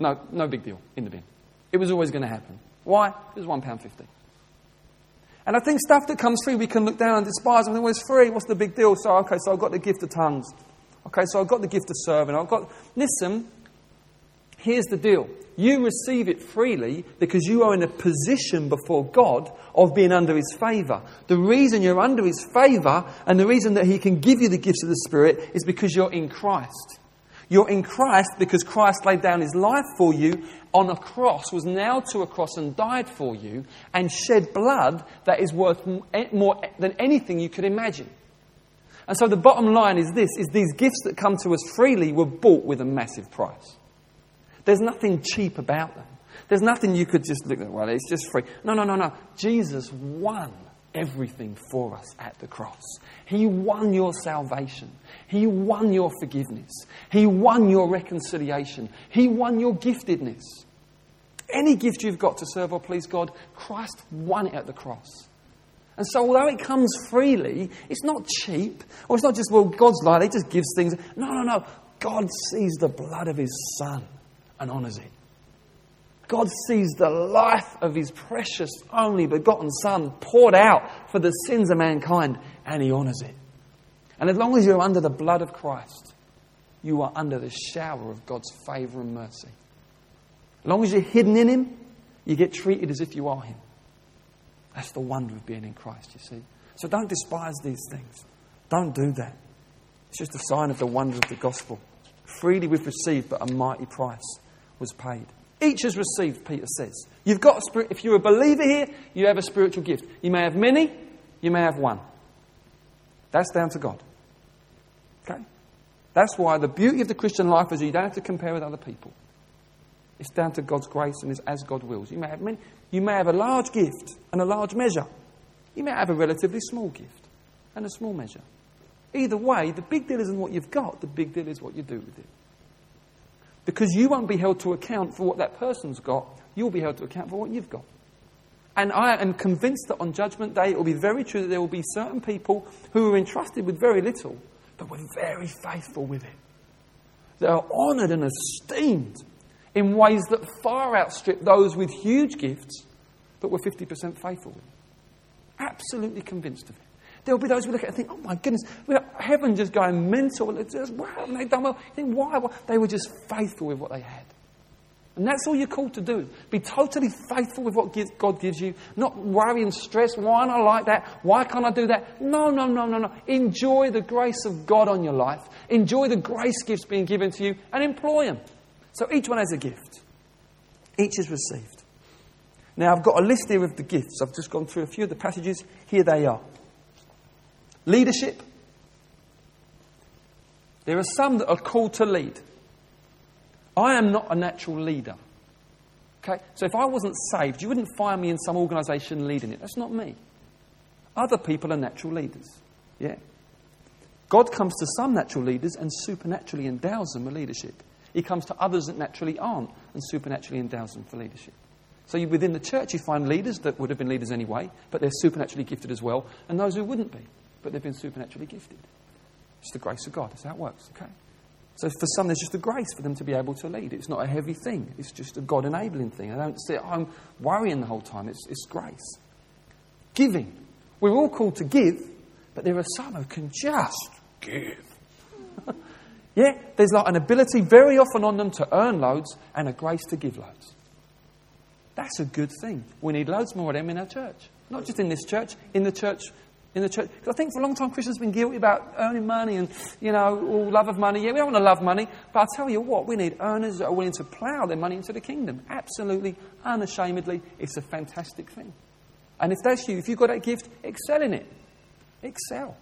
no, 0.00 0.18
no 0.32 0.48
big 0.48 0.64
deal 0.64 0.80
in 0.96 1.04
the 1.04 1.10
bin. 1.10 1.22
It 1.70 1.76
was 1.76 1.90
always 1.90 2.10
going 2.10 2.22
to 2.22 2.28
happen. 2.28 2.58
Why? 2.84 3.08
It 3.08 3.46
was 3.46 3.46
£1.50. 3.46 3.90
And 5.44 5.56
I 5.56 5.60
think 5.60 5.80
stuff 5.80 6.06
that 6.06 6.18
comes 6.18 6.40
free, 6.44 6.54
we 6.54 6.66
can 6.66 6.84
look 6.84 6.98
down 6.98 7.16
and 7.18 7.26
despise. 7.26 7.66
And 7.66 7.74
well, 7.82 7.88
it's 7.88 8.06
free. 8.06 8.30
What's 8.30 8.46
the 8.46 8.54
big 8.54 8.74
deal? 8.74 8.94
So, 8.96 9.16
okay, 9.18 9.36
so 9.40 9.52
I've 9.52 9.58
got 9.58 9.72
the 9.72 9.78
gift 9.78 10.02
of 10.02 10.10
tongues. 10.10 10.46
Okay, 11.06 11.24
so 11.26 11.40
I've 11.40 11.48
got 11.48 11.62
the 11.62 11.68
gift 11.68 11.90
of 11.90 11.96
serving. 11.98 12.36
I've 12.36 12.48
got. 12.48 12.70
Listen, 12.94 13.48
here's 14.56 14.84
the 14.86 14.96
deal. 14.96 15.28
You 15.56 15.84
receive 15.84 16.28
it 16.28 16.40
freely 16.40 17.04
because 17.18 17.44
you 17.44 17.64
are 17.64 17.74
in 17.74 17.82
a 17.82 17.88
position 17.88 18.68
before 18.68 19.04
God 19.04 19.52
of 19.74 19.94
being 19.94 20.12
under 20.12 20.36
His 20.36 20.56
favour. 20.58 21.02
The 21.26 21.36
reason 21.36 21.82
you're 21.82 22.00
under 22.00 22.24
His 22.24 22.46
favour 22.54 23.04
and 23.26 23.38
the 23.38 23.46
reason 23.46 23.74
that 23.74 23.84
He 23.84 23.98
can 23.98 24.20
give 24.20 24.40
you 24.40 24.48
the 24.48 24.58
gifts 24.58 24.82
of 24.82 24.88
the 24.88 24.96
Spirit 24.96 25.50
is 25.54 25.64
because 25.64 25.94
you're 25.94 26.12
in 26.12 26.28
Christ. 26.28 27.00
You're 27.52 27.68
in 27.68 27.82
Christ 27.82 28.30
because 28.38 28.62
Christ 28.62 29.04
laid 29.04 29.20
down 29.20 29.42
His 29.42 29.54
life 29.54 29.84
for 29.98 30.14
you 30.14 30.42
on 30.72 30.88
a 30.88 30.96
cross, 30.96 31.52
was 31.52 31.66
nailed 31.66 32.06
to 32.06 32.20
a 32.20 32.26
cross 32.26 32.56
and 32.56 32.74
died 32.74 33.06
for 33.06 33.36
you, 33.36 33.66
and 33.92 34.10
shed 34.10 34.54
blood 34.54 35.04
that 35.26 35.38
is 35.38 35.52
worth 35.52 35.86
eh, 36.14 36.28
more 36.32 36.62
than 36.78 36.92
anything 36.98 37.38
you 37.38 37.50
could 37.50 37.66
imagine. 37.66 38.08
And 39.06 39.18
so 39.18 39.28
the 39.28 39.36
bottom 39.36 39.74
line 39.74 39.98
is 39.98 40.10
this 40.14 40.30
is 40.38 40.48
these 40.50 40.72
gifts 40.72 41.02
that 41.04 41.18
come 41.18 41.36
to 41.42 41.52
us 41.52 41.60
freely 41.76 42.10
were 42.10 42.24
bought 42.24 42.64
with 42.64 42.80
a 42.80 42.86
massive 42.86 43.30
price. 43.30 43.76
There's 44.64 44.80
nothing 44.80 45.20
cheap 45.20 45.58
about 45.58 45.94
them. 45.94 46.06
There's 46.48 46.62
nothing 46.62 46.94
you 46.94 47.04
could 47.04 47.22
just 47.22 47.44
look 47.44 47.60
at, 47.60 47.70
well, 47.70 47.90
it's 47.90 48.08
just 48.08 48.32
free. 48.32 48.44
No, 48.64 48.72
no, 48.72 48.84
no, 48.84 48.94
no. 48.94 49.12
Jesus 49.36 49.92
won 49.92 50.54
everything 50.94 51.56
for 51.70 51.96
us 51.96 52.14
at 52.18 52.38
the 52.38 52.46
cross. 52.46 52.82
He 53.24 53.46
won 53.46 53.92
your 53.92 54.12
salvation. 54.12 54.90
He 55.26 55.46
won 55.46 55.92
your 55.92 56.10
forgiveness. 56.20 56.70
He 57.10 57.26
won 57.26 57.68
your 57.68 57.88
reconciliation. 57.88 58.88
He 59.08 59.28
won 59.28 59.60
your 59.60 59.74
giftedness. 59.74 60.42
Any 61.52 61.76
gift 61.76 62.02
you've 62.02 62.18
got 62.18 62.38
to 62.38 62.46
serve 62.46 62.72
or 62.72 62.80
please 62.80 63.06
God, 63.06 63.30
Christ 63.54 64.02
won 64.10 64.46
it 64.46 64.54
at 64.54 64.66
the 64.66 64.72
cross. 64.72 65.28
And 65.96 66.06
so, 66.06 66.20
although 66.20 66.48
it 66.48 66.58
comes 66.58 66.90
freely, 67.10 67.70
it's 67.90 68.02
not 68.02 68.26
cheap, 68.26 68.82
or 69.08 69.16
it's 69.16 69.22
not 69.22 69.34
just, 69.34 69.50
well, 69.52 69.64
God's 69.64 70.02
like, 70.02 70.22
He 70.22 70.28
just 70.28 70.48
gives 70.48 70.66
things. 70.74 70.94
No, 71.16 71.26
no, 71.26 71.42
no. 71.42 71.66
God 72.00 72.28
sees 72.50 72.72
the 72.80 72.88
blood 72.88 73.28
of 73.28 73.36
His 73.36 73.76
Son 73.78 74.02
and 74.58 74.70
honours 74.70 74.96
it. 74.96 75.10
God 76.32 76.48
sees 76.66 76.88
the 76.96 77.10
life 77.10 77.76
of 77.82 77.94
His 77.94 78.10
precious, 78.10 78.70
only 78.90 79.26
begotten 79.26 79.70
Son 79.70 80.12
poured 80.12 80.54
out 80.54 81.10
for 81.10 81.18
the 81.18 81.28
sins 81.46 81.70
of 81.70 81.76
mankind, 81.76 82.38
and 82.64 82.82
He 82.82 82.90
honours 82.90 83.20
it. 83.20 83.34
And 84.18 84.30
as 84.30 84.38
long 84.38 84.56
as 84.56 84.64
you're 84.64 84.80
under 84.80 85.02
the 85.02 85.10
blood 85.10 85.42
of 85.42 85.52
Christ, 85.52 86.14
you 86.82 87.02
are 87.02 87.12
under 87.14 87.38
the 87.38 87.50
shower 87.50 88.10
of 88.10 88.24
God's 88.24 88.50
favour 88.66 89.02
and 89.02 89.12
mercy. 89.12 89.50
As 90.60 90.66
long 90.66 90.82
as 90.82 90.92
you're 90.94 91.02
hidden 91.02 91.36
in 91.36 91.48
Him, 91.48 91.76
you 92.24 92.34
get 92.34 92.54
treated 92.54 92.90
as 92.90 93.02
if 93.02 93.14
you 93.14 93.28
are 93.28 93.42
Him. 93.42 93.58
That's 94.74 94.92
the 94.92 95.00
wonder 95.00 95.34
of 95.34 95.44
being 95.44 95.64
in 95.64 95.74
Christ, 95.74 96.12
you 96.14 96.20
see. 96.20 96.42
So 96.76 96.88
don't 96.88 97.10
despise 97.10 97.56
these 97.62 97.82
things. 97.90 98.24
Don't 98.70 98.94
do 98.94 99.12
that. 99.12 99.36
It's 100.08 100.18
just 100.18 100.34
a 100.34 100.40
sign 100.44 100.70
of 100.70 100.78
the 100.78 100.86
wonder 100.86 101.16
of 101.16 101.28
the 101.28 101.36
gospel. 101.36 101.78
Freely 102.24 102.68
we've 102.68 102.86
received, 102.86 103.28
but 103.28 103.50
a 103.50 103.52
mighty 103.52 103.84
price 103.84 104.38
was 104.78 104.94
paid. 104.94 105.26
Each 105.62 105.82
has 105.82 105.96
received, 105.96 106.44
Peter 106.44 106.66
says. 106.66 107.06
You've 107.24 107.40
got 107.40 107.62
spirit. 107.62 107.88
If 107.90 108.02
you're 108.02 108.16
a 108.16 108.20
believer 108.20 108.64
here, 108.64 108.86
you 109.14 109.26
have 109.28 109.38
a 109.38 109.42
spiritual 109.42 109.84
gift. 109.84 110.04
You 110.20 110.32
may 110.32 110.42
have 110.42 110.56
many, 110.56 110.92
you 111.40 111.52
may 111.52 111.60
have 111.60 111.78
one. 111.78 112.00
That's 113.30 113.50
down 113.52 113.70
to 113.70 113.78
God. 113.78 114.02
Okay? 115.24 115.40
That's 116.14 116.36
why 116.36 116.58
the 116.58 116.68
beauty 116.68 117.00
of 117.00 117.08
the 117.08 117.14
Christian 117.14 117.48
life 117.48 117.70
is 117.70 117.80
you 117.80 117.92
don't 117.92 118.02
have 118.02 118.14
to 118.14 118.20
compare 118.20 118.52
with 118.52 118.62
other 118.62 118.76
people. 118.76 119.12
It's 120.18 120.30
down 120.30 120.52
to 120.52 120.62
God's 120.62 120.88
grace 120.88 121.22
and 121.22 121.30
it's 121.30 121.40
as 121.46 121.62
God 121.62 121.82
wills. 121.84 122.10
You 122.10 122.18
may 122.18 122.28
have 122.28 122.40
many, 122.40 122.58
you 122.90 123.00
may 123.00 123.14
have 123.14 123.28
a 123.28 123.32
large 123.32 123.72
gift 123.72 124.16
and 124.32 124.40
a 124.40 124.44
large 124.44 124.74
measure. 124.74 125.06
You 125.74 125.84
may 125.84 125.92
have 125.92 126.10
a 126.10 126.14
relatively 126.14 126.60
small 126.60 126.88
gift 126.88 127.28
and 127.74 127.86
a 127.86 127.90
small 127.90 128.12
measure. 128.12 128.42
Either 129.14 129.36
way, 129.36 129.70
the 129.70 129.82
big 129.82 130.08
deal 130.08 130.20
isn't 130.20 130.38
what 130.38 130.52
you've 130.52 130.70
got, 130.70 131.00
the 131.00 131.06
big 131.06 131.32
deal 131.32 131.48
is 131.48 131.62
what 131.62 131.74
you 131.74 131.82
do 131.82 132.00
with 132.00 132.18
it. 132.18 132.26
Because 133.64 133.92
you 133.94 134.08
won't 134.08 134.28
be 134.28 134.36
held 134.36 134.60
to 134.60 134.72
account 134.72 135.16
for 135.16 135.24
what 135.24 135.38
that 135.38 135.58
person's 135.58 136.00
got, 136.00 136.26
you'll 136.54 136.70
be 136.70 136.80
held 136.80 136.96
to 136.98 137.04
account 137.04 137.30
for 137.30 137.40
what 137.40 137.50
you've 137.50 137.70
got. 137.70 137.84
And 138.76 138.90
I 138.92 139.20
am 139.20 139.34
convinced 139.34 139.88
that 139.88 140.00
on 140.00 140.12
Judgment 140.12 140.54
Day, 140.54 140.70
it 140.70 140.76
will 140.76 140.84
be 140.84 140.94
very 140.94 141.24
true 141.24 141.42
that 141.42 141.48
there 141.48 141.60
will 141.60 141.68
be 141.68 141.82
certain 141.92 142.20
people 142.20 142.66
who 142.92 143.12
are 143.12 143.16
entrusted 143.16 143.66
with 143.66 143.78
very 143.78 144.00
little, 144.00 144.36
but 144.78 144.88
were 144.88 144.98
very 145.14 145.46
faithful 145.62 146.06
with 146.06 146.24
it. 146.24 146.30
They 147.38 147.46
are 147.48 147.64
honoured 147.70 148.10
and 148.10 148.24
esteemed 148.24 149.16
in 149.74 149.96
ways 149.96 150.22
that 150.30 150.46
far 150.62 150.96
outstrip 150.96 151.42
those 151.42 151.76
with 151.76 151.90
huge 151.90 152.38
gifts 152.38 152.86
but 153.40 153.50
were 153.50 153.58
50% 153.58 154.16
faithful 154.16 154.52
with. 154.52 154.64
Absolutely 155.58 156.22
convinced 156.22 156.70
of 156.70 156.76
it. 156.76 156.82
There'll 157.24 157.40
be 157.40 157.48
those 157.48 157.64
who 157.64 157.72
look 157.72 157.82
at 157.82 157.88
and 157.88 157.96
think, 157.96 158.10
oh 158.10 158.16
my 158.16 158.34
goodness, 158.34 158.62
heaven 159.18 159.54
just 159.54 159.72
going 159.72 160.10
mental. 160.10 160.56
It's 160.58 160.74
just, 160.74 160.92
wow, 160.92 161.06
haven't 161.06 161.38
they 161.38 161.44
done 161.44 161.62
well? 161.62 161.78
You 161.88 161.94
think, 161.94 162.16
why? 162.16 162.38
Well, 162.38 162.52
they 162.66 162.78
were 162.78 162.88
just 162.88 163.10
faithful 163.28 163.68
with 163.68 163.78
what 163.78 163.92
they 163.92 164.00
had. 164.00 164.24
And 165.14 165.26
that's 165.26 165.46
all 165.46 165.54
you're 165.54 165.66
called 165.66 165.94
to 165.94 166.00
do. 166.00 166.26
Be 166.50 166.58
totally 166.58 167.10
faithful 167.28 167.64
with 167.64 167.74
what 167.74 167.94
God 168.18 168.40
gives 168.40 168.58
you. 168.60 168.74
Not 168.96 169.16
worry 169.16 169.62
and 169.62 169.72
stress. 169.72 170.16
Why 170.16 170.46
don't 170.46 170.54
I 170.54 170.62
like 170.62 170.86
that? 170.86 171.06
Why 171.22 171.44
can't 171.44 171.66
I 171.66 171.70
do 171.70 171.86
that? 171.88 172.20
No, 172.20 172.48
no, 172.48 172.66
no, 172.66 172.86
no, 172.86 172.96
no. 172.96 173.12
Enjoy 173.26 173.90
the 173.90 174.00
grace 174.00 174.46
of 174.46 174.64
God 174.64 174.88
on 174.88 175.04
your 175.04 175.12
life. 175.12 175.42
Enjoy 175.68 176.08
the 176.08 176.16
grace 176.16 176.62
gifts 176.62 176.86
being 176.86 177.04
given 177.04 177.30
to 177.32 177.44
you 177.44 177.54
and 177.72 177.84
employ 177.84 178.24
them. 178.24 178.40
So 178.94 179.06
each 179.12 179.28
one 179.28 179.38
has 179.38 179.52
a 179.52 179.58
gift. 179.58 180.00
Each 180.98 181.18
is 181.18 181.30
received. 181.30 181.82
Now 182.74 182.96
I've 182.96 183.02
got 183.02 183.22
a 183.22 183.26
list 183.26 183.48
here 183.48 183.62
of 183.64 183.76
the 183.76 183.82
gifts. 183.82 184.20
I've 184.22 184.34
just 184.34 184.50
gone 184.50 184.66
through 184.66 184.84
a 184.84 184.86
few 184.86 185.04
of 185.04 185.10
the 185.10 185.16
passages. 185.16 185.62
Here 185.86 186.04
they 186.04 186.24
are. 186.24 186.40
Leadership. 187.86 188.42
There 190.84 190.98
are 190.98 191.04
some 191.04 191.38
that 191.38 191.48
are 191.48 191.56
called 191.56 191.94
to 191.94 192.04
lead. 192.04 192.38
I 193.76 193.94
am 193.94 194.12
not 194.12 194.26
a 194.30 194.34
natural 194.34 194.80
leader. 194.80 195.14
Okay? 196.22 196.42
So 196.54 196.66
if 196.66 196.74
I 196.74 196.86
wasn't 196.86 197.14
saved, 197.30 197.62
you 197.62 197.68
wouldn't 197.68 197.88
find 197.96 198.20
me 198.20 198.30
in 198.30 198.38
some 198.38 198.56
organisation 198.56 199.26
leading 199.26 199.52
it. 199.52 199.60
That's 199.60 199.76
not 199.76 199.92
me. 199.92 200.14
Other 201.16 201.38
people 201.38 201.72
are 201.72 201.76
natural 201.76 202.12
leaders. 202.12 202.48
Yeah? 202.98 203.16
God 204.28 204.50
comes 204.50 204.72
to 204.78 204.86
some 204.96 205.14
natural 205.14 205.44
leaders 205.44 205.76
and 205.76 205.90
supernaturally 205.92 206.66
endows 206.66 207.08
them 207.08 207.24
with 207.24 207.34
leadership. 207.34 207.74
He 208.14 208.22
comes 208.22 208.44
to 208.46 208.56
others 208.58 208.86
that 208.86 208.98
naturally 208.98 209.38
aren't 209.38 209.70
and 209.94 210.02
supernaturally 210.06 210.60
endows 210.60 210.92
them 210.92 211.04
for 211.04 211.16
leadership. 211.16 211.54
So 212.06 212.18
you, 212.18 212.28
within 212.28 212.52
the 212.52 212.60
church, 212.60 212.92
you 212.92 212.98
find 212.98 213.28
leaders 213.28 213.58
that 213.60 213.78
would 213.80 213.90
have 213.90 213.98
been 213.98 214.08
leaders 214.08 214.30
anyway, 214.30 214.70
but 214.90 215.00
they're 215.00 215.10
supernaturally 215.12 215.64
gifted 215.64 215.90
as 215.90 216.02
well, 216.02 216.26
and 216.48 216.58
those 216.58 216.74
who 216.74 216.84
wouldn't 216.84 217.12
be, 217.12 217.24
but 217.62 217.72
they've 217.72 217.82
been 217.82 217.94
supernaturally 217.94 218.46
gifted. 218.46 218.78
It's 219.60 219.72
the 219.72 219.78
grace 219.78 220.06
of 220.06 220.12
God. 220.12 220.30
That's 220.30 220.42
how 220.42 220.50
it 220.50 220.56
works, 220.56 220.90
okay? 220.96 221.10
So 221.76 221.88
for 221.88 222.06
some, 222.06 222.26
there's 222.26 222.40
just 222.40 222.54
a 222.54 222.58
grace 222.58 222.92
for 222.94 223.02
them 223.02 223.14
to 223.16 223.24
be 223.24 223.32
able 223.32 223.54
to 223.54 223.68
lead. 223.68 223.92
It's 223.92 224.08
not 224.08 224.22
a 224.22 224.26
heavy 224.26 224.54
thing. 224.54 224.92
It's 224.98 225.12
just 225.12 225.36
a 225.36 225.40
God 225.40 225.64
enabling 225.64 226.10
thing. 226.10 226.32
I 226.32 226.36
don't 226.36 226.58
sit 226.58 226.76
at 226.76 226.82
home 226.82 227.10
worrying 227.40 227.80
the 227.80 227.86
whole 227.86 228.00
time. 228.00 228.28
It's, 228.28 228.46
it's 228.48 228.66
grace. 228.66 229.16
Giving. 230.14 230.52
We're 231.00 231.12
all 231.12 231.28
called 231.28 231.56
to 231.56 231.64
give, 231.64 232.00
but 232.54 232.64
there 232.64 232.76
are 232.76 232.84
some 232.96 233.14
who 233.14 233.24
can 233.24 233.50
just 233.54 234.10
give. 234.40 234.84
Yeah, 236.34 236.56
there's 236.76 236.92
like 236.92 237.08
an 237.08 237.16
ability 237.16 237.60
very 237.60 237.98
often 237.98 238.24
on 238.24 238.36
them 238.38 238.50
to 238.52 238.68
earn 238.74 239.00
loads 239.00 239.36
and 239.54 239.68
a 239.68 239.72
grace 239.72 240.02
to 240.08 240.16
give 240.16 240.38
loads. 240.38 240.72
That's 241.94 242.20
a 242.20 242.24
good 242.24 242.50
thing. 242.62 242.84
We 243.02 243.12
need 243.12 243.28
loads 243.28 243.54
more 243.54 243.70
of 243.70 243.74
them 243.74 243.90
in 243.90 243.98
our 243.98 244.06
church. 244.06 244.48
Not 244.70 244.86
just 244.86 244.98
in 244.98 245.10
this 245.10 245.24
church, 245.24 245.54
in 245.74 245.82
the 245.82 245.92
church. 245.92 246.22
In 246.74 246.80
the 246.80 246.88
church. 246.88 247.10
Because 247.10 247.34
I 247.34 247.36
think 247.36 247.52
for 247.52 247.60
a 247.60 247.62
long 247.62 247.74
time 247.74 247.90
Christians 247.90 248.16
have 248.16 248.22
been 248.22 248.32
guilty 248.32 248.56
about 248.56 248.94
earning 248.96 249.26
money 249.26 249.56
and, 249.56 249.68
you 250.00 250.10
know, 250.10 250.38
all 250.46 250.70
love 250.70 250.88
of 250.88 250.96
money. 250.96 251.22
Yeah, 251.22 251.32
we 251.32 251.38
don't 251.38 251.52
want 251.52 251.56
to 251.56 251.62
love 251.62 251.82
money. 251.82 252.08
But 252.32 252.40
I 252.40 252.46
tell 252.56 252.70
you 252.70 252.80
what, 252.80 253.06
we 253.06 253.14
need 253.14 253.36
earners 253.40 253.78
that 253.78 253.86
are 253.86 253.92
willing 253.92 254.12
to 254.12 254.24
plough 254.24 254.64
their 254.64 254.78
money 254.78 254.96
into 254.96 255.12
the 255.12 255.20
kingdom. 255.20 255.62
Absolutely, 255.68 256.34
unashamedly. 256.64 257.42
It's 257.58 257.76
a 257.76 257.82
fantastic 257.82 258.50
thing. 258.50 258.72
And 259.38 259.52
if 259.52 259.58
that's 259.62 259.86
you, 259.86 259.98
if 259.98 260.08
you've 260.08 260.18
got 260.18 260.28
that 260.28 260.42
gift, 260.42 260.70
excel 260.82 261.20
in 261.20 261.34
it. 261.34 261.46
Excel. 262.22 262.74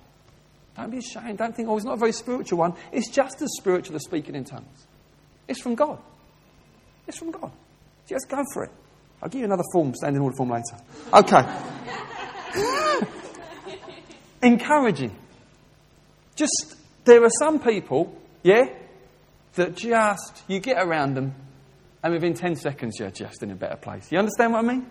Don't 0.77 0.91
be 0.91 0.99
ashamed. 0.99 1.39
Don't 1.39 1.57
think, 1.57 1.69
oh, 1.69 1.77
it's 1.77 1.85
not 1.85 1.95
a 1.95 2.01
very 2.01 2.13
spiritual 2.13 2.61
one. 2.61 2.75
It's 2.93 3.11
just 3.11 3.43
as 3.43 3.49
spiritual 3.59 3.97
as 3.97 4.05
speaking 4.05 4.37
in 4.37 4.45
tongues. 4.45 4.87
It's 5.49 5.61
from 5.61 5.75
God. 5.75 5.99
It's 7.09 7.19
from 7.19 7.33
God. 7.33 7.51
Just 8.09 8.29
go 8.29 8.45
for 8.55 8.65
it. 8.65 8.71
I'll 9.21 9.29
give 9.29 9.41
you 9.41 9.47
another 9.47 9.65
form, 9.73 9.95
standing 9.95 10.17
in 10.17 10.23
order 10.23 10.37
form 10.37 10.51
later. 10.51 10.77
Okay. 11.13 11.45
Encouraging. 14.43 15.17
Just, 16.35 16.77
there 17.05 17.23
are 17.23 17.31
some 17.39 17.61
people, 17.61 18.15
yeah, 18.43 18.67
that 19.55 19.77
just, 19.77 20.43
you 20.49 20.61
get 20.61 20.83
around 20.83 21.15
them 21.15 21.35
and 22.03 22.15
within 22.15 22.35
10 22.35 22.57
seconds 22.57 22.97
you're 22.99 23.11
just 23.11 23.43
in 23.43 23.51
a 23.51 23.55
better 23.55 23.77
place. 23.77 24.11
You 24.11 24.19
understand 24.19 24.53
what 24.53 24.65
I 24.65 24.69
mean? 24.69 24.87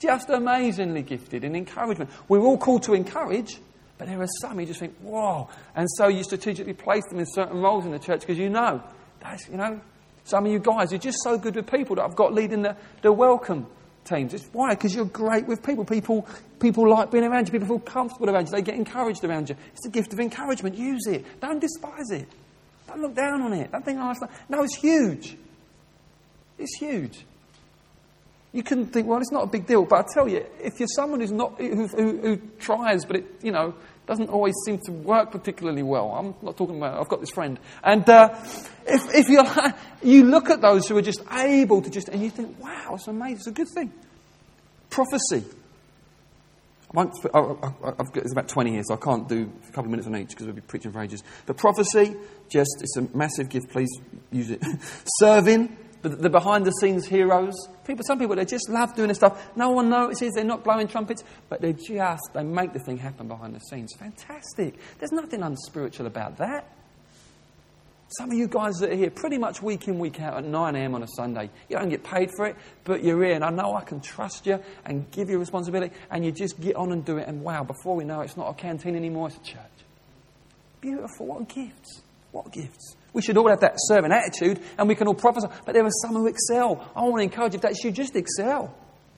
Just 0.00 0.30
amazingly 0.30 1.02
gifted 1.02 1.44
in 1.44 1.54
encouragement. 1.54 2.10
We're 2.28 2.40
all 2.40 2.58
called 2.58 2.82
to 2.84 2.94
encourage, 2.94 3.58
but 3.98 4.08
there 4.08 4.20
are 4.20 4.26
some 4.40 4.58
you 4.58 4.66
just 4.66 4.80
think, 4.80 4.96
whoa. 5.02 5.48
And 5.76 5.86
so 5.96 6.08
you 6.08 6.24
strategically 6.24 6.72
place 6.72 7.04
them 7.10 7.18
in 7.18 7.26
certain 7.26 7.60
roles 7.60 7.84
in 7.84 7.92
the 7.92 7.98
church 7.98 8.20
because 8.20 8.38
you 8.38 8.48
know 8.48 8.82
That's, 9.20 9.48
you 9.48 9.56
know, 9.56 9.80
some 10.24 10.46
of 10.46 10.52
you 10.52 10.58
guys 10.58 10.92
are 10.92 10.98
just 10.98 11.18
so 11.22 11.38
good 11.38 11.56
with 11.56 11.70
people 11.70 11.96
that 11.96 12.04
I've 12.04 12.16
got 12.16 12.32
leading 12.32 12.62
the, 12.62 12.76
the 13.02 13.12
welcome 13.12 13.66
teams. 14.04 14.34
It's 14.34 14.48
why? 14.52 14.70
Because 14.70 14.94
you're 14.94 15.04
great 15.04 15.46
with 15.46 15.62
people. 15.62 15.84
People, 15.84 16.26
people 16.58 16.88
like 16.88 17.10
being 17.10 17.24
around 17.24 17.48
you. 17.48 17.52
People 17.52 17.68
feel 17.68 17.78
comfortable 17.80 18.30
around 18.30 18.46
you. 18.46 18.52
They 18.52 18.62
get 18.62 18.74
encouraged 18.74 19.24
around 19.24 19.48
you. 19.48 19.56
It's 19.72 19.86
a 19.86 19.90
gift 19.90 20.12
of 20.12 20.20
encouragement. 20.20 20.76
Use 20.76 21.06
it. 21.06 21.24
Don't 21.40 21.60
despise 21.60 22.10
it. 22.10 22.28
Don't 22.86 23.00
look 23.00 23.14
down 23.14 23.42
on 23.42 23.52
it. 23.52 23.70
Don't 23.70 23.84
think, 23.84 23.98
oh, 24.00 24.10
it's. 24.10 24.20
No, 24.48 24.62
it's 24.62 24.76
huge. 24.76 25.36
It's 26.58 26.76
huge. 26.78 27.24
You 28.52 28.64
couldn't 28.64 28.86
think, 28.86 29.06
well, 29.06 29.20
it's 29.20 29.30
not 29.30 29.44
a 29.44 29.46
big 29.46 29.66
deal. 29.66 29.84
But 29.84 30.06
I 30.06 30.08
tell 30.12 30.28
you, 30.28 30.44
if 30.60 30.80
you're 30.80 30.88
someone 30.88 31.20
who's 31.20 31.30
not, 31.30 31.54
who, 31.58 31.86
who, 31.86 32.18
who 32.20 32.36
tries, 32.58 33.04
but 33.04 33.16
it, 33.16 33.24
you 33.42 33.52
know, 33.52 33.74
doesn't 34.10 34.28
always 34.28 34.56
seem 34.66 34.76
to 34.80 34.90
work 34.90 35.30
particularly 35.30 35.84
well. 35.84 36.10
I'm 36.10 36.34
not 36.42 36.56
talking 36.56 36.78
about, 36.78 37.00
I've 37.00 37.08
got 37.08 37.20
this 37.20 37.30
friend. 37.30 37.60
And 37.84 38.08
uh, 38.10 38.34
if, 38.84 39.14
if 39.14 39.28
you 39.28 39.44
you 40.02 40.24
look 40.24 40.50
at 40.50 40.60
those 40.60 40.88
who 40.88 40.98
are 40.98 41.02
just 41.02 41.22
able 41.30 41.80
to 41.80 41.88
just, 41.88 42.08
and 42.08 42.20
you 42.20 42.28
think, 42.28 42.58
wow, 42.60 42.94
it's 42.94 43.06
amazing, 43.06 43.36
it's 43.36 43.46
a 43.46 43.52
good 43.52 43.68
thing. 43.68 43.92
Prophecy. 44.90 45.44
I 46.92 47.02
have 47.02 48.12
got, 48.12 48.16
it's 48.16 48.32
about 48.32 48.48
20 48.48 48.72
years, 48.72 48.88
so 48.88 48.94
I 48.94 48.96
can't 48.96 49.28
do 49.28 49.48
a 49.62 49.66
couple 49.68 49.84
of 49.84 49.90
minutes 49.90 50.08
on 50.08 50.16
each 50.16 50.30
because 50.30 50.46
we'll 50.46 50.56
be 50.56 50.60
preaching 50.60 50.90
for 50.90 51.00
ages. 51.00 51.22
But 51.46 51.56
prophecy, 51.56 52.16
just, 52.48 52.78
it's 52.80 52.96
a 52.96 53.16
massive 53.16 53.48
gift, 53.48 53.70
please 53.70 53.90
use 54.32 54.50
it. 54.50 54.60
Serving, 55.20 55.76
the, 56.02 56.08
the 56.08 56.30
behind 56.30 56.64
the 56.64 56.72
scenes 56.72 57.06
heroes. 57.06 57.54
People, 57.86 58.04
some 58.04 58.18
people, 58.18 58.36
they 58.36 58.44
just 58.44 58.68
love 58.68 58.94
doing 58.94 59.08
this 59.08 59.18
stuff. 59.18 59.50
No 59.56 59.70
one 59.70 59.88
notices, 59.90 60.32
they're 60.34 60.44
not 60.44 60.64
blowing 60.64 60.88
trumpets, 60.88 61.24
but 61.48 61.60
they 61.60 61.72
just, 61.72 62.22
they 62.34 62.42
make 62.42 62.72
the 62.72 62.78
thing 62.78 62.98
happen 62.98 63.28
behind 63.28 63.54
the 63.54 63.60
scenes. 63.60 63.92
Fantastic. 63.98 64.74
There's 64.98 65.12
nothing 65.12 65.42
unspiritual 65.42 66.06
about 66.06 66.38
that. 66.38 66.66
Some 68.18 68.32
of 68.32 68.36
you 68.36 68.48
guys 68.48 68.74
that 68.80 68.90
are 68.90 68.96
here 68.96 69.10
pretty 69.10 69.38
much 69.38 69.62
week 69.62 69.86
in, 69.86 70.00
week 70.00 70.20
out 70.20 70.38
at 70.38 70.44
9 70.44 70.74
a.m. 70.74 70.96
on 70.96 71.04
a 71.04 71.08
Sunday. 71.14 71.48
You 71.68 71.78
don't 71.78 71.90
get 71.90 72.02
paid 72.02 72.30
for 72.36 72.46
it, 72.46 72.56
but 72.82 73.04
you're 73.04 73.22
here, 73.22 73.34
and 73.34 73.44
I 73.44 73.50
know 73.50 73.76
I 73.76 73.82
can 73.82 74.00
trust 74.00 74.46
you 74.46 74.58
and 74.84 75.08
give 75.12 75.30
you 75.30 75.38
responsibility, 75.38 75.94
and 76.10 76.24
you 76.24 76.32
just 76.32 76.60
get 76.60 76.74
on 76.74 76.90
and 76.90 77.04
do 77.04 77.18
it, 77.18 77.28
and 77.28 77.42
wow, 77.44 77.62
before 77.62 77.94
we 77.94 78.02
know 78.02 78.20
it, 78.20 78.24
it's 78.24 78.36
not 78.36 78.50
a 78.50 78.54
canteen 78.54 78.96
anymore, 78.96 79.28
it's 79.28 79.36
a 79.36 79.52
church. 79.52 79.60
Beautiful. 80.80 81.26
What 81.26 81.48
gifts. 81.48 82.02
What 82.32 82.50
gifts. 82.52 82.96
We 83.12 83.22
should 83.22 83.36
all 83.36 83.48
have 83.48 83.60
that 83.60 83.74
servant 83.76 84.12
attitude 84.12 84.60
and 84.78 84.88
we 84.88 84.94
can 84.94 85.06
all 85.06 85.14
prophesy. 85.14 85.48
But 85.64 85.74
there 85.74 85.84
are 85.84 85.90
some 86.02 86.12
who 86.12 86.26
excel. 86.26 86.90
I 86.94 87.02
want 87.02 87.18
to 87.18 87.22
encourage 87.22 87.54
you 87.54 87.58
if 87.58 87.62
that 87.62 87.82
you 87.82 87.90
just 87.90 88.16
excel. 88.16 88.74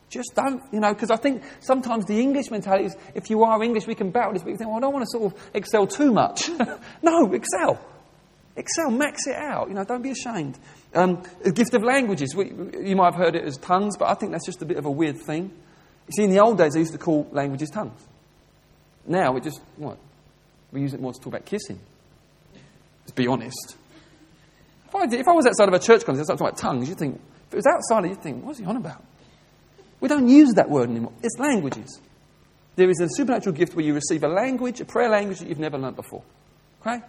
Just 0.08 0.34
don't, 0.34 0.62
you 0.72 0.80
know, 0.80 0.92
because 0.92 1.10
I 1.10 1.16
think 1.16 1.42
sometimes 1.60 2.04
the 2.04 2.20
English 2.20 2.50
mentality 2.50 2.84
is 2.84 2.96
if 3.14 3.30
you 3.30 3.44
are 3.44 3.62
English, 3.62 3.86
we 3.86 3.94
can 3.94 4.10
battle 4.10 4.34
this, 4.34 4.42
but 4.42 4.50
you 4.50 4.58
think, 4.58 4.68
well, 4.68 4.76
I 4.76 4.80
don't 4.80 4.92
want 4.92 5.04
to 5.04 5.10
sort 5.10 5.32
of 5.32 5.50
excel 5.54 5.86
too 5.86 6.12
much. 6.12 6.50
no, 7.02 7.32
excel. 7.32 7.80
Excel, 8.54 8.90
max 8.90 9.26
it 9.26 9.36
out. 9.36 9.68
You 9.68 9.74
know, 9.74 9.84
don't 9.84 10.02
be 10.02 10.10
ashamed. 10.10 10.58
Um, 10.94 11.22
the 11.42 11.52
gift 11.52 11.72
of 11.72 11.82
languages. 11.82 12.34
We, 12.34 12.52
you 12.86 12.94
might 12.94 13.14
have 13.14 13.14
heard 13.14 13.34
it 13.34 13.44
as 13.44 13.56
tongues, 13.56 13.96
but 13.96 14.10
I 14.10 14.14
think 14.14 14.32
that's 14.32 14.44
just 14.44 14.60
a 14.60 14.66
bit 14.66 14.76
of 14.76 14.84
a 14.84 14.90
weird 14.90 15.16
thing. 15.22 15.44
You 15.44 16.12
see, 16.14 16.24
in 16.24 16.30
the 16.30 16.40
old 16.40 16.58
days, 16.58 16.74
they 16.74 16.80
used 16.80 16.92
to 16.92 16.98
call 16.98 17.26
languages 17.32 17.70
tongues. 17.70 17.98
Now, 19.06 19.32
we 19.32 19.40
just, 19.40 19.60
what? 19.76 19.96
We 20.72 20.82
use 20.82 20.92
it 20.92 21.00
more 21.00 21.12
to 21.14 21.18
talk 21.18 21.28
about 21.28 21.46
kissing. 21.46 21.80
Let's 23.00 23.12
be 23.12 23.26
honest. 23.26 23.76
If 24.92 24.96
I, 24.96 25.06
did, 25.06 25.20
if 25.20 25.28
I 25.28 25.32
was 25.32 25.46
outside 25.46 25.68
of 25.68 25.74
a 25.74 25.78
church 25.78 26.04
conference, 26.04 26.28
I 26.28 26.34
was 26.34 26.40
talking 26.40 26.48
about 26.48 26.58
tongues, 26.58 26.86
you'd 26.86 26.98
think, 26.98 27.18
if 27.46 27.54
it 27.54 27.56
was 27.56 27.66
outside, 27.66 28.06
you'd 28.10 28.22
think, 28.22 28.44
what's 28.44 28.58
he 28.58 28.66
on 28.66 28.76
about? 28.76 29.02
We 30.00 30.08
don't 30.08 30.28
use 30.28 30.52
that 30.56 30.68
word 30.68 30.90
anymore. 30.90 31.12
It's 31.22 31.38
languages. 31.38 31.98
There 32.76 32.90
is 32.90 33.00
a 33.00 33.08
supernatural 33.08 33.54
gift 33.54 33.74
where 33.74 33.86
you 33.86 33.94
receive 33.94 34.22
a 34.22 34.28
language, 34.28 34.82
a 34.82 34.84
prayer 34.84 35.08
language 35.08 35.38
that 35.38 35.48
you've 35.48 35.58
never 35.58 35.78
learnt 35.78 35.96
before. 35.96 36.22
Okay? 36.82 37.00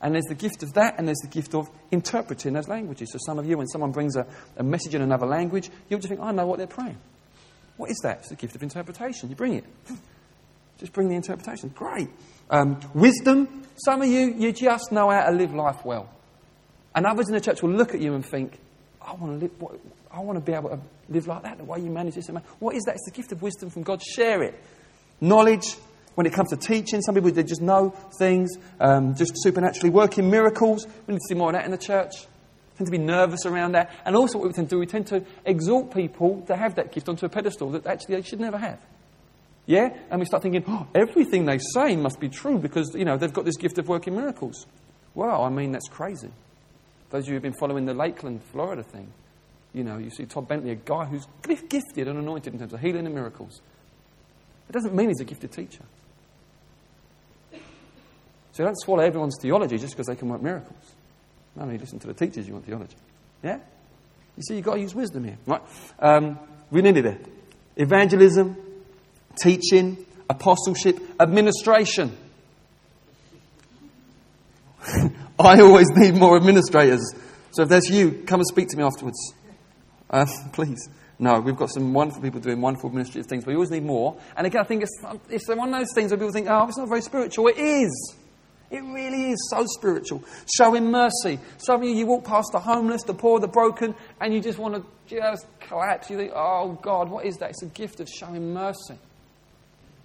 And 0.00 0.14
there's 0.14 0.26
the 0.28 0.36
gift 0.36 0.62
of 0.62 0.74
that, 0.74 0.94
and 0.96 1.08
there's 1.08 1.18
the 1.24 1.28
gift 1.28 1.56
of 1.56 1.68
interpreting 1.90 2.52
those 2.52 2.68
languages. 2.68 3.10
So 3.10 3.18
some 3.26 3.40
of 3.40 3.46
you, 3.46 3.58
when 3.58 3.66
someone 3.66 3.90
brings 3.90 4.14
a, 4.14 4.28
a 4.56 4.62
message 4.62 4.94
in 4.94 5.02
another 5.02 5.26
language, 5.26 5.70
you'll 5.88 5.98
just 5.98 6.10
think, 6.10 6.20
I 6.20 6.30
know 6.30 6.46
what 6.46 6.58
they're 6.58 6.68
praying. 6.68 6.98
What 7.78 7.90
is 7.90 7.98
that? 8.04 8.18
It's 8.18 8.28
the 8.28 8.36
gift 8.36 8.54
of 8.54 8.62
interpretation. 8.62 9.28
You 9.28 9.34
bring 9.34 9.54
it. 9.54 9.64
Just 10.78 10.92
bring 10.92 11.08
the 11.08 11.14
interpretation. 11.14 11.68
Great. 11.68 12.08
Um, 12.50 12.80
wisdom. 12.94 13.62
Some 13.76 14.02
of 14.02 14.08
you, 14.08 14.34
you 14.36 14.52
just 14.52 14.90
know 14.90 15.08
how 15.08 15.30
to 15.30 15.32
live 15.32 15.54
life 15.54 15.84
well. 15.84 16.08
And 16.94 17.06
others 17.06 17.28
in 17.28 17.34
the 17.34 17.40
church 17.40 17.62
will 17.62 17.72
look 17.72 17.94
at 17.94 18.00
you 18.00 18.14
and 18.14 18.24
think, 18.24 18.58
I 19.02 19.14
want 19.14 19.38
to 19.38 19.46
live, 19.46 19.60
what, 19.60 19.78
I 20.10 20.20
want 20.20 20.38
to 20.38 20.44
be 20.44 20.52
able 20.52 20.70
to 20.70 20.80
live 21.08 21.26
like 21.26 21.42
that, 21.42 21.58
the 21.58 21.64
way 21.64 21.80
you 21.80 21.90
manage 21.90 22.14
this. 22.14 22.28
What 22.58 22.74
is 22.74 22.84
that? 22.84 22.94
It's 22.94 23.04
the 23.04 23.10
gift 23.10 23.32
of 23.32 23.42
wisdom 23.42 23.70
from 23.70 23.82
God. 23.82 24.00
Share 24.02 24.42
it. 24.42 24.54
Knowledge, 25.20 25.74
when 26.14 26.26
it 26.26 26.32
comes 26.32 26.50
to 26.50 26.56
teaching, 26.56 27.00
some 27.02 27.14
people, 27.14 27.30
they 27.30 27.42
just 27.42 27.62
know 27.62 27.90
things, 28.18 28.52
um, 28.80 29.14
just 29.14 29.32
supernaturally 29.36 29.90
working 29.90 30.30
miracles. 30.30 30.86
We 31.06 31.14
need 31.14 31.18
to 31.18 31.28
see 31.28 31.34
more 31.34 31.50
of 31.50 31.54
that 31.54 31.64
in 31.64 31.72
the 31.72 31.78
church. 31.78 32.12
We 32.16 32.78
tend 32.78 32.86
to 32.86 32.92
be 32.92 32.98
nervous 32.98 33.44
around 33.46 33.72
that. 33.72 33.90
And 34.04 34.16
also, 34.16 34.38
what 34.38 34.48
we 34.48 34.54
tend 34.54 34.68
to 34.70 34.76
do, 34.76 34.80
we 34.80 34.86
tend 34.86 35.08
to 35.08 35.24
exalt 35.44 35.92
people 35.92 36.42
to 36.46 36.56
have 36.56 36.76
that 36.76 36.92
gift 36.92 37.08
onto 37.08 37.26
a 37.26 37.28
pedestal 37.28 37.70
that 37.72 37.86
actually 37.86 38.16
they 38.16 38.22
should 38.22 38.40
never 38.40 38.58
have. 38.58 38.80
Yeah? 39.66 39.96
And 40.10 40.20
we 40.20 40.26
start 40.26 40.42
thinking, 40.42 40.64
oh, 40.68 40.86
everything 40.94 41.46
they 41.46 41.58
say 41.58 41.96
must 41.96 42.20
be 42.20 42.28
true 42.28 42.58
because, 42.58 42.94
you 42.94 43.04
know, 43.04 43.16
they've 43.16 43.32
got 43.32 43.44
this 43.44 43.56
gift 43.56 43.78
of 43.78 43.88
working 43.88 44.14
miracles. 44.14 44.66
Well, 45.14 45.42
I 45.42 45.48
mean, 45.48 45.72
that's 45.72 45.88
crazy. 45.88 46.30
Those 47.10 47.24
of 47.24 47.28
you 47.28 47.34
who've 47.34 47.42
been 47.42 47.54
following 47.54 47.84
the 47.84 47.94
Lakeland, 47.94 48.42
Florida 48.50 48.82
thing, 48.82 49.12
you 49.72 49.84
know, 49.84 49.98
you 49.98 50.10
see 50.10 50.24
Todd 50.24 50.48
Bentley, 50.48 50.70
a 50.70 50.76
guy 50.76 51.04
who's 51.04 51.26
gifted 51.68 52.08
and 52.08 52.18
anointed 52.18 52.52
in 52.52 52.58
terms 52.58 52.72
of 52.72 52.80
healing 52.80 53.06
and 53.06 53.14
miracles. 53.14 53.60
It 54.68 54.72
doesn't 54.72 54.94
mean 54.94 55.08
he's 55.08 55.20
a 55.20 55.24
gifted 55.24 55.52
teacher. 55.52 55.82
So 58.52 58.64
don't 58.64 58.80
swallow 58.80 59.02
everyone's 59.02 59.36
theology 59.40 59.78
just 59.78 59.94
because 59.94 60.06
they 60.06 60.14
can 60.14 60.28
work 60.28 60.40
miracles. 60.40 60.94
No, 61.56 61.68
you 61.68 61.78
listen 61.78 61.98
to 62.00 62.06
the 62.06 62.14
teachers, 62.14 62.46
you 62.46 62.52
want 62.54 62.66
theology. 62.66 62.96
Yeah? 63.42 63.58
You 64.36 64.42
see, 64.42 64.56
you've 64.56 64.64
got 64.64 64.74
to 64.74 64.80
use 64.80 64.94
wisdom 64.94 65.24
here. 65.24 65.38
Right? 65.46 65.62
Um, 65.98 66.38
we're 66.70 66.82
nearly 66.82 67.00
there. 67.00 67.18
Evangelism, 67.76 68.56
teaching, 69.40 70.04
apostleship, 70.30 71.00
administration. 71.20 72.16
I 75.38 75.60
always 75.60 75.88
need 75.90 76.14
more 76.14 76.36
administrators. 76.36 77.02
So 77.50 77.62
if 77.62 77.68
that's 77.68 77.88
you, 77.88 78.22
come 78.26 78.40
and 78.40 78.46
speak 78.46 78.68
to 78.68 78.76
me 78.76 78.84
afterwards. 78.84 79.34
Uh, 80.10 80.26
please. 80.52 80.88
No, 81.18 81.40
we've 81.40 81.56
got 81.56 81.70
some 81.70 81.92
wonderful 81.92 82.22
people 82.22 82.40
doing 82.40 82.60
wonderful 82.60 82.88
administrative 82.88 83.26
things, 83.28 83.44
but 83.44 83.50
we 83.50 83.54
always 83.54 83.70
need 83.70 83.84
more. 83.84 84.16
And 84.36 84.46
again, 84.46 84.60
I 84.60 84.64
think 84.64 84.82
it's, 84.82 85.04
it's 85.30 85.48
one 85.48 85.72
of 85.72 85.80
those 85.80 85.92
things 85.94 86.10
where 86.10 86.18
people 86.18 86.32
think, 86.32 86.48
oh, 86.50 86.66
it's 86.66 86.76
not 86.76 86.88
very 86.88 87.02
spiritual. 87.02 87.46
It 87.48 87.58
is. 87.58 88.16
It 88.70 88.80
really 88.80 89.30
is 89.30 89.48
so 89.50 89.64
spiritual. 89.66 90.24
Showing 90.56 90.90
mercy. 90.90 91.38
Some 91.58 91.82
of 91.82 91.88
you, 91.88 91.94
you 91.94 92.06
walk 92.06 92.24
past 92.24 92.48
the 92.52 92.58
homeless, 92.58 93.04
the 93.04 93.14
poor, 93.14 93.38
the 93.38 93.46
broken, 93.46 93.94
and 94.20 94.34
you 94.34 94.40
just 94.40 94.58
want 94.58 94.74
to 94.74 94.84
just 95.06 95.46
collapse. 95.60 96.10
You 96.10 96.16
think, 96.16 96.32
oh, 96.34 96.78
God, 96.82 97.08
what 97.08 97.24
is 97.24 97.36
that? 97.36 97.50
It's 97.50 97.62
a 97.62 97.66
gift 97.66 98.00
of 98.00 98.08
showing 98.08 98.52
mercy. 98.52 98.98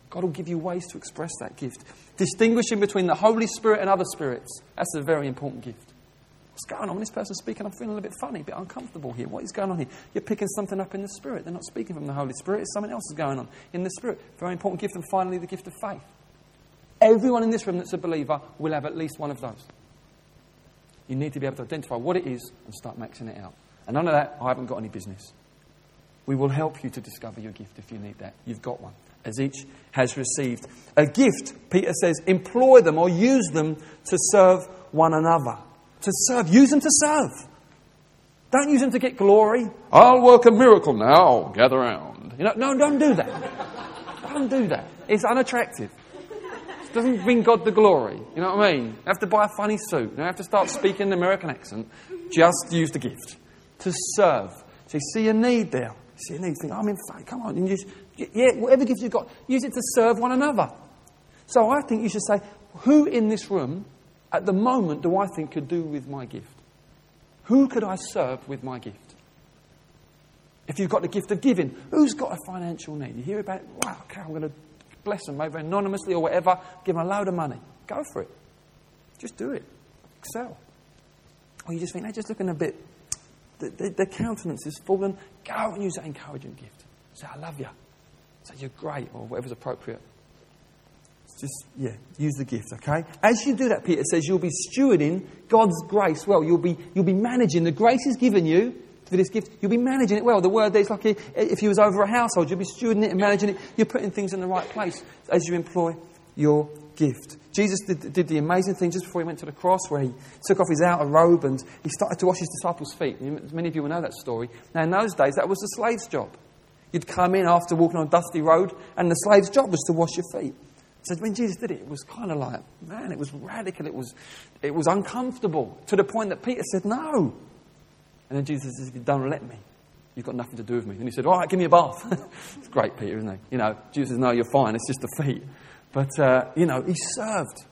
God 0.10 0.24
will 0.24 0.32
give 0.32 0.48
you 0.48 0.58
ways 0.58 0.88
to 0.88 0.98
express 0.98 1.32
that 1.40 1.56
gift. 1.56 1.84
Distinguishing 2.18 2.80
between 2.80 3.08
the 3.08 3.16
Holy 3.16 3.48
Spirit 3.48 3.80
and 3.80 3.90
other 3.90 4.06
spirits. 4.06 4.62
That's 4.76 4.96
a 4.96 5.02
very 5.02 5.28
important 5.28 5.64
gift. 5.64 5.94
What's 6.52 6.66
going 6.66 6.90
on? 6.90 7.00
This 7.00 7.12
person's 7.12 7.38
speaking, 7.38 7.66
I'm 7.66 7.72
feeling 7.72 7.98
a 7.98 8.02
bit 8.02 8.14
funny, 8.20 8.42
a 8.42 8.44
bit 8.44 8.56
uncomfortable 8.58 9.14
here. 9.14 9.28
What 9.28 9.44
is 9.44 9.52
going 9.52 9.72
on 9.72 9.78
here? 9.78 9.88
You're 10.14 10.24
picking 10.24 10.48
something 10.50 10.80
up 10.82 10.94
in 10.94 11.02
the 11.02 11.08
Spirit. 11.08 11.46
They're 11.46 11.54
not 11.54 11.64
speaking 11.64 11.96
from 11.96 12.06
the 12.06 12.14
Holy 12.14 12.34
Spirit. 12.34 12.62
It's 12.62 12.74
something 12.74 12.92
else 12.92 13.10
is 13.10 13.16
going 13.16 13.40
on 13.40 13.48
in 13.72 13.84
the 13.84 13.90
Spirit. 13.92 14.20
Very 14.40 14.52
important 14.52 14.82
gift. 14.82 14.96
And 14.96 15.06
finally, 15.10 15.38
the 15.38 15.48
gift 15.48 15.68
of 15.68 15.74
faith. 15.80 16.02
Everyone 17.00 17.44
in 17.44 17.50
this 17.50 17.66
room 17.66 17.78
that's 17.78 17.94
a 17.94 17.98
believer 17.98 18.42
will 18.58 18.74
have 18.74 18.86
at 18.86 18.98
least 18.98 19.20
one 19.20 19.32
of 19.32 19.40
those. 19.40 19.64
You 21.08 21.16
need 21.16 21.32
to 21.34 21.40
be 21.40 21.46
able 21.46 21.58
to 21.58 21.64
identify 21.64 21.96
what 21.96 22.18
it 22.18 22.28
is 22.28 22.52
and 22.66 22.74
start 22.74 23.00
maxing 23.00 23.30
it 23.30 23.38
out. 23.38 23.54
And 23.88 23.94
none 23.94 24.08
of 24.08 24.14
that, 24.14 24.38
I 24.42 24.50
haven't 24.50 24.66
got 24.66 24.78
any 24.78 24.90
business. 24.90 25.32
We 26.30 26.36
will 26.36 26.50
help 26.50 26.84
you 26.84 26.92
to 26.92 27.02
discover 27.02 27.42
your 27.42 27.54
gift 27.54 27.80
if 27.80 27.92
you 27.92 27.98
need 27.98 28.20
that. 28.20 28.36
You've 28.46 28.62
got 28.62 28.80
one 28.80 28.94
as 29.26 29.40
each 29.40 29.66
has 29.90 30.16
received. 30.16 30.68
A 30.96 31.08
gift, 31.08 31.56
Peter 31.72 31.92
says, 31.92 32.22
employ 32.28 32.82
them 32.82 33.00
or 33.00 33.10
use 33.10 33.48
them 33.52 33.78
to 34.06 34.18
serve 34.32 34.64
one 34.92 35.16
another. 35.16 35.58
To 36.02 36.12
serve, 36.28 36.48
use 36.50 36.70
them 36.70 36.82
to 36.82 36.90
serve. 36.92 37.32
Don't 38.52 38.70
use 38.70 38.80
them 38.80 38.92
to 38.92 39.00
get 39.00 39.18
glory. 39.18 39.72
I'll 39.92 40.22
work 40.22 40.46
a 40.46 40.52
miracle 40.52 40.94
now, 40.94 41.52
gather 41.56 41.80
round. 41.80 42.36
You 42.38 42.44
know, 42.44 42.54
no, 42.56 42.78
don't 42.78 43.00
do 43.00 43.16
that. 43.16 44.30
don't 44.30 44.50
do 44.50 44.68
that. 44.68 44.86
It's 45.08 45.26
unattractive. 45.26 45.90
It 46.84 46.94
doesn't 46.94 47.24
bring 47.24 47.42
God 47.42 47.66
the 47.66 47.72
glory. 47.72 48.22
You 48.36 48.42
know 48.44 48.56
what 48.56 48.68
I 48.68 48.74
mean? 48.74 48.86
You 48.86 49.04
have 49.08 49.20
to 49.22 49.28
buy 49.28 49.46
a 49.46 49.50
funny 49.58 49.80
suit. 49.80 50.14
You 50.16 50.22
have 50.22 50.36
to 50.36 50.44
start 50.44 50.70
speaking 50.70 51.08
an 51.08 51.14
American 51.14 51.50
accent. 51.50 51.90
Just 52.32 52.68
use 52.72 52.92
the 52.92 53.00
gift. 53.00 53.38
To 53.80 53.92
serve. 54.14 54.52
So 54.86 55.00
you 55.00 55.02
see 55.16 55.28
a 55.28 55.34
need 55.34 55.72
there. 55.72 55.96
See 56.28 56.36
a 56.36 56.40
need. 56.40 56.50
You 56.50 56.56
think, 56.62 56.74
I'm 56.74 56.88
in 56.88 56.98
faith. 57.12 57.26
Come 57.26 57.42
on. 57.44 57.58
And 57.58 57.70
you 57.70 57.78
yeah, 58.34 58.52
whatever 58.56 58.86
gift 58.86 59.02
you've 59.02 59.12
got, 59.12 59.30
use 59.48 59.64
it 59.64 59.74
to 59.74 59.82
serve 59.96 60.20
one 60.20 60.32
another. 60.32 60.70
So 61.46 61.70
I 61.70 61.82
think 61.82 62.04
you 62.04 62.10
should 62.10 62.26
say, 62.28 62.42
who 62.80 63.06
in 63.06 63.30
this 63.30 63.50
room 63.50 63.86
at 64.32 64.46
the 64.46 64.54
moment 64.54 65.02
do 65.02 65.18
I 65.18 65.28
think 65.28 65.52
could 65.52 65.68
do 65.68 65.82
with 65.82 66.08
my 66.08 66.26
gift? 66.26 66.52
Who 67.44 67.68
could 67.68 67.84
I 67.84 67.96
serve 67.96 68.48
with 68.48 68.64
my 68.64 68.80
gift? 68.80 68.98
If 70.68 70.78
you've 70.78 70.90
got 70.90 71.02
the 71.02 71.08
gift 71.08 71.32
of 71.32 71.42
giving, 71.42 71.76
who's 71.90 72.14
got 72.14 72.32
a 72.34 72.38
financial 72.46 72.96
need? 72.96 73.16
You 73.16 73.24
hear 73.24 73.40
about, 73.40 73.64
wow, 73.84 73.98
okay, 74.04 74.22
I'm 74.22 74.30
going 74.30 74.44
to 74.44 74.52
bless 75.04 75.26
them, 75.26 75.38
maybe 75.38 75.58
anonymously 75.58 76.14
or 76.14 76.22
whatever, 76.22 76.60
give 76.86 76.96
them 76.96 77.06
a 77.06 77.10
load 77.10 77.28
of 77.28 77.34
money. 77.34 77.60
Go 77.88 78.04
for 78.14 78.22
it. 78.22 78.30
Just 79.18 79.36
do 79.36 79.52
it. 79.52 79.64
Excel. 80.20 80.58
or 81.66 81.74
you 81.74 81.80
just 81.80 81.94
think 81.94 82.04
they're 82.04 82.12
just 82.12 82.30
looking 82.30 82.50
a 82.50 82.54
bit, 82.54 82.76
their, 83.60 83.90
their 83.90 84.06
countenance 84.06 84.66
is 84.66 84.80
fallen, 84.86 85.18
go 85.46 85.54
out 85.54 85.74
and 85.74 85.84
use 85.84 85.94
that 85.96 86.06
encouraging 86.06 86.54
gift. 86.54 86.86
Say, 87.14 87.28
I 87.34 87.38
love 87.38 87.60
you. 87.60 87.68
Say, 88.44 88.56
you're 88.60 88.72
great, 88.78 89.10
or 89.14 89.26
whatever's 89.26 89.52
appropriate. 89.52 90.02
Just, 91.40 91.66
yeah, 91.78 91.96
use 92.18 92.34
the 92.36 92.46
gift, 92.46 92.68
okay? 92.74 93.06
As 93.24 93.46
you 93.46 93.56
do 93.56 93.70
that, 93.70 93.86
Peter 93.86 94.04
says, 94.12 94.28
you'll 94.28 94.40
be 94.40 94.50
stewarding 94.50 95.26
God's 95.48 95.82
grace 95.88 96.28
well. 96.28 96.44
You'll 96.44 96.58
be, 96.58 96.78
you'll 96.94 97.06
be 97.06 97.14
managing 97.14 97.64
the 97.64 97.72
grace 97.72 98.04
He's 98.04 98.18
given 98.18 98.46
you 98.46 98.76
for 99.06 99.18
this 99.18 99.30
gift. 99.30 99.52
You'll 99.62 99.72
be 99.72 99.78
managing 99.78 100.18
it 100.18 100.26
well. 100.26 100.42
The 100.42 100.50
word 100.50 100.74
there 100.74 100.82
is 100.82 100.90
like 100.90 101.06
if 101.06 101.62
you 101.62 101.70
was 101.70 101.80
over 101.80 102.04
a 102.04 102.08
household, 102.10 102.50
you'll 102.50 102.60
be 102.60 102.66
stewarding 102.66 103.04
it 103.04 103.12
and 103.12 103.20
managing 103.20 103.50
it. 103.50 103.58
You're 103.76 103.86
putting 103.86 104.12
things 104.12 104.34
in 104.34 104.40
the 104.40 104.48
right 104.48 104.68
place 104.70 105.04
as 105.30 105.48
you 105.48 105.56
employ 105.56 105.96
your 106.36 106.70
gift. 106.96 107.38
Jesus 107.60 107.82
did, 107.82 108.14
did, 108.14 108.28
the 108.30 108.38
amazing 108.38 108.76
thing 108.76 108.90
just 108.90 109.04
before 109.04 109.20
he 109.20 109.26
went 109.26 109.40
to 109.40 109.46
the 109.46 109.52
cross 109.52 109.82
where 109.90 110.00
he 110.00 110.14
took 110.48 110.62
off 110.62 110.68
his 110.70 110.82
outer 110.82 111.06
robe 111.06 111.44
and 111.44 111.62
he 111.84 111.90
started 111.90 112.18
to 112.20 112.26
wash 112.26 112.38
his 112.40 112.48
disciples' 112.48 112.94
feet. 112.94 113.20
Many 113.20 113.68
of 113.68 113.76
you 113.76 113.82
will 113.82 113.90
know 113.90 114.00
that 114.00 114.14
story. 114.14 114.50
Now, 114.74 114.84
in 114.84 114.92
those 114.92 115.14
days, 115.14 115.36
that 115.36 115.50
was 115.50 115.60
the 115.60 115.68
slave's 115.76 116.08
job. 116.08 116.30
You'd 116.94 117.06
come 117.06 117.36
in 117.36 117.46
after 117.46 117.76
walking 117.76 117.98
on 117.98 118.08
a 118.08 118.10
dusty 118.10 118.42
road, 118.42 118.72
and 118.96 119.12
the 119.12 119.16
slave's 119.16 119.50
job 119.50 119.72
was 119.72 119.84
to 119.88 119.94
wash 119.94 120.12
your 120.16 120.24
feet. 120.32 120.56
So 121.04 121.16
when 121.16 121.34
Jesus 121.34 121.58
did 121.58 121.72
it, 121.72 121.82
it 121.82 121.90
was 121.90 122.02
kind 122.04 122.32
of 122.32 122.38
like, 122.38 122.62
man, 122.82 123.12
it 123.12 123.18
was 123.18 123.34
radical. 123.34 123.86
It 123.88 123.94
was, 123.94 124.16
it 124.62 124.74
was 124.74 124.88
uncomfortable 124.88 125.78
to 125.88 125.98
the 125.98 126.06
point 126.06 126.30
that 126.30 126.42
Peter 126.42 126.64
said, 126.72 126.86
no. 126.86 127.36
And 128.30 128.38
then 128.38 128.46
Jesus 128.46 128.72
says, 128.78 128.88
if 128.88 128.96
you 128.96 129.02
don't 129.02 129.30
let 129.30 129.44
me, 129.44 129.58
you've 130.16 130.26
got 130.26 130.36
nothing 130.36 130.56
to 130.56 130.64
do 130.64 130.76
with 130.76 130.88
me. 130.88 130.96
And 130.96 131.04
he 131.04 131.12
said, 131.12 131.26
all 131.26 131.38
right, 131.38 131.50
give 131.50 131.60
me 131.60 131.66
a 131.66 131.70
bath. 131.70 132.06
it's 132.58 132.70
great, 132.70 132.96
Peter, 132.96 133.18
isn't 133.18 133.30
it? 133.30 133.40
You 133.52 133.58
know, 133.58 133.78
Jesus 133.92 134.12
says, 134.12 134.18
no, 134.18 134.32
you're 134.32 134.50
fine. 134.50 134.76
It's 134.76 134.88
just 134.88 135.02
the 135.02 135.24
feet. 135.24 135.44
But, 135.92 136.20
uh, 136.20 136.52
you 136.56 136.66
know, 136.66 136.82
he 136.82 136.94
served. 136.96 137.66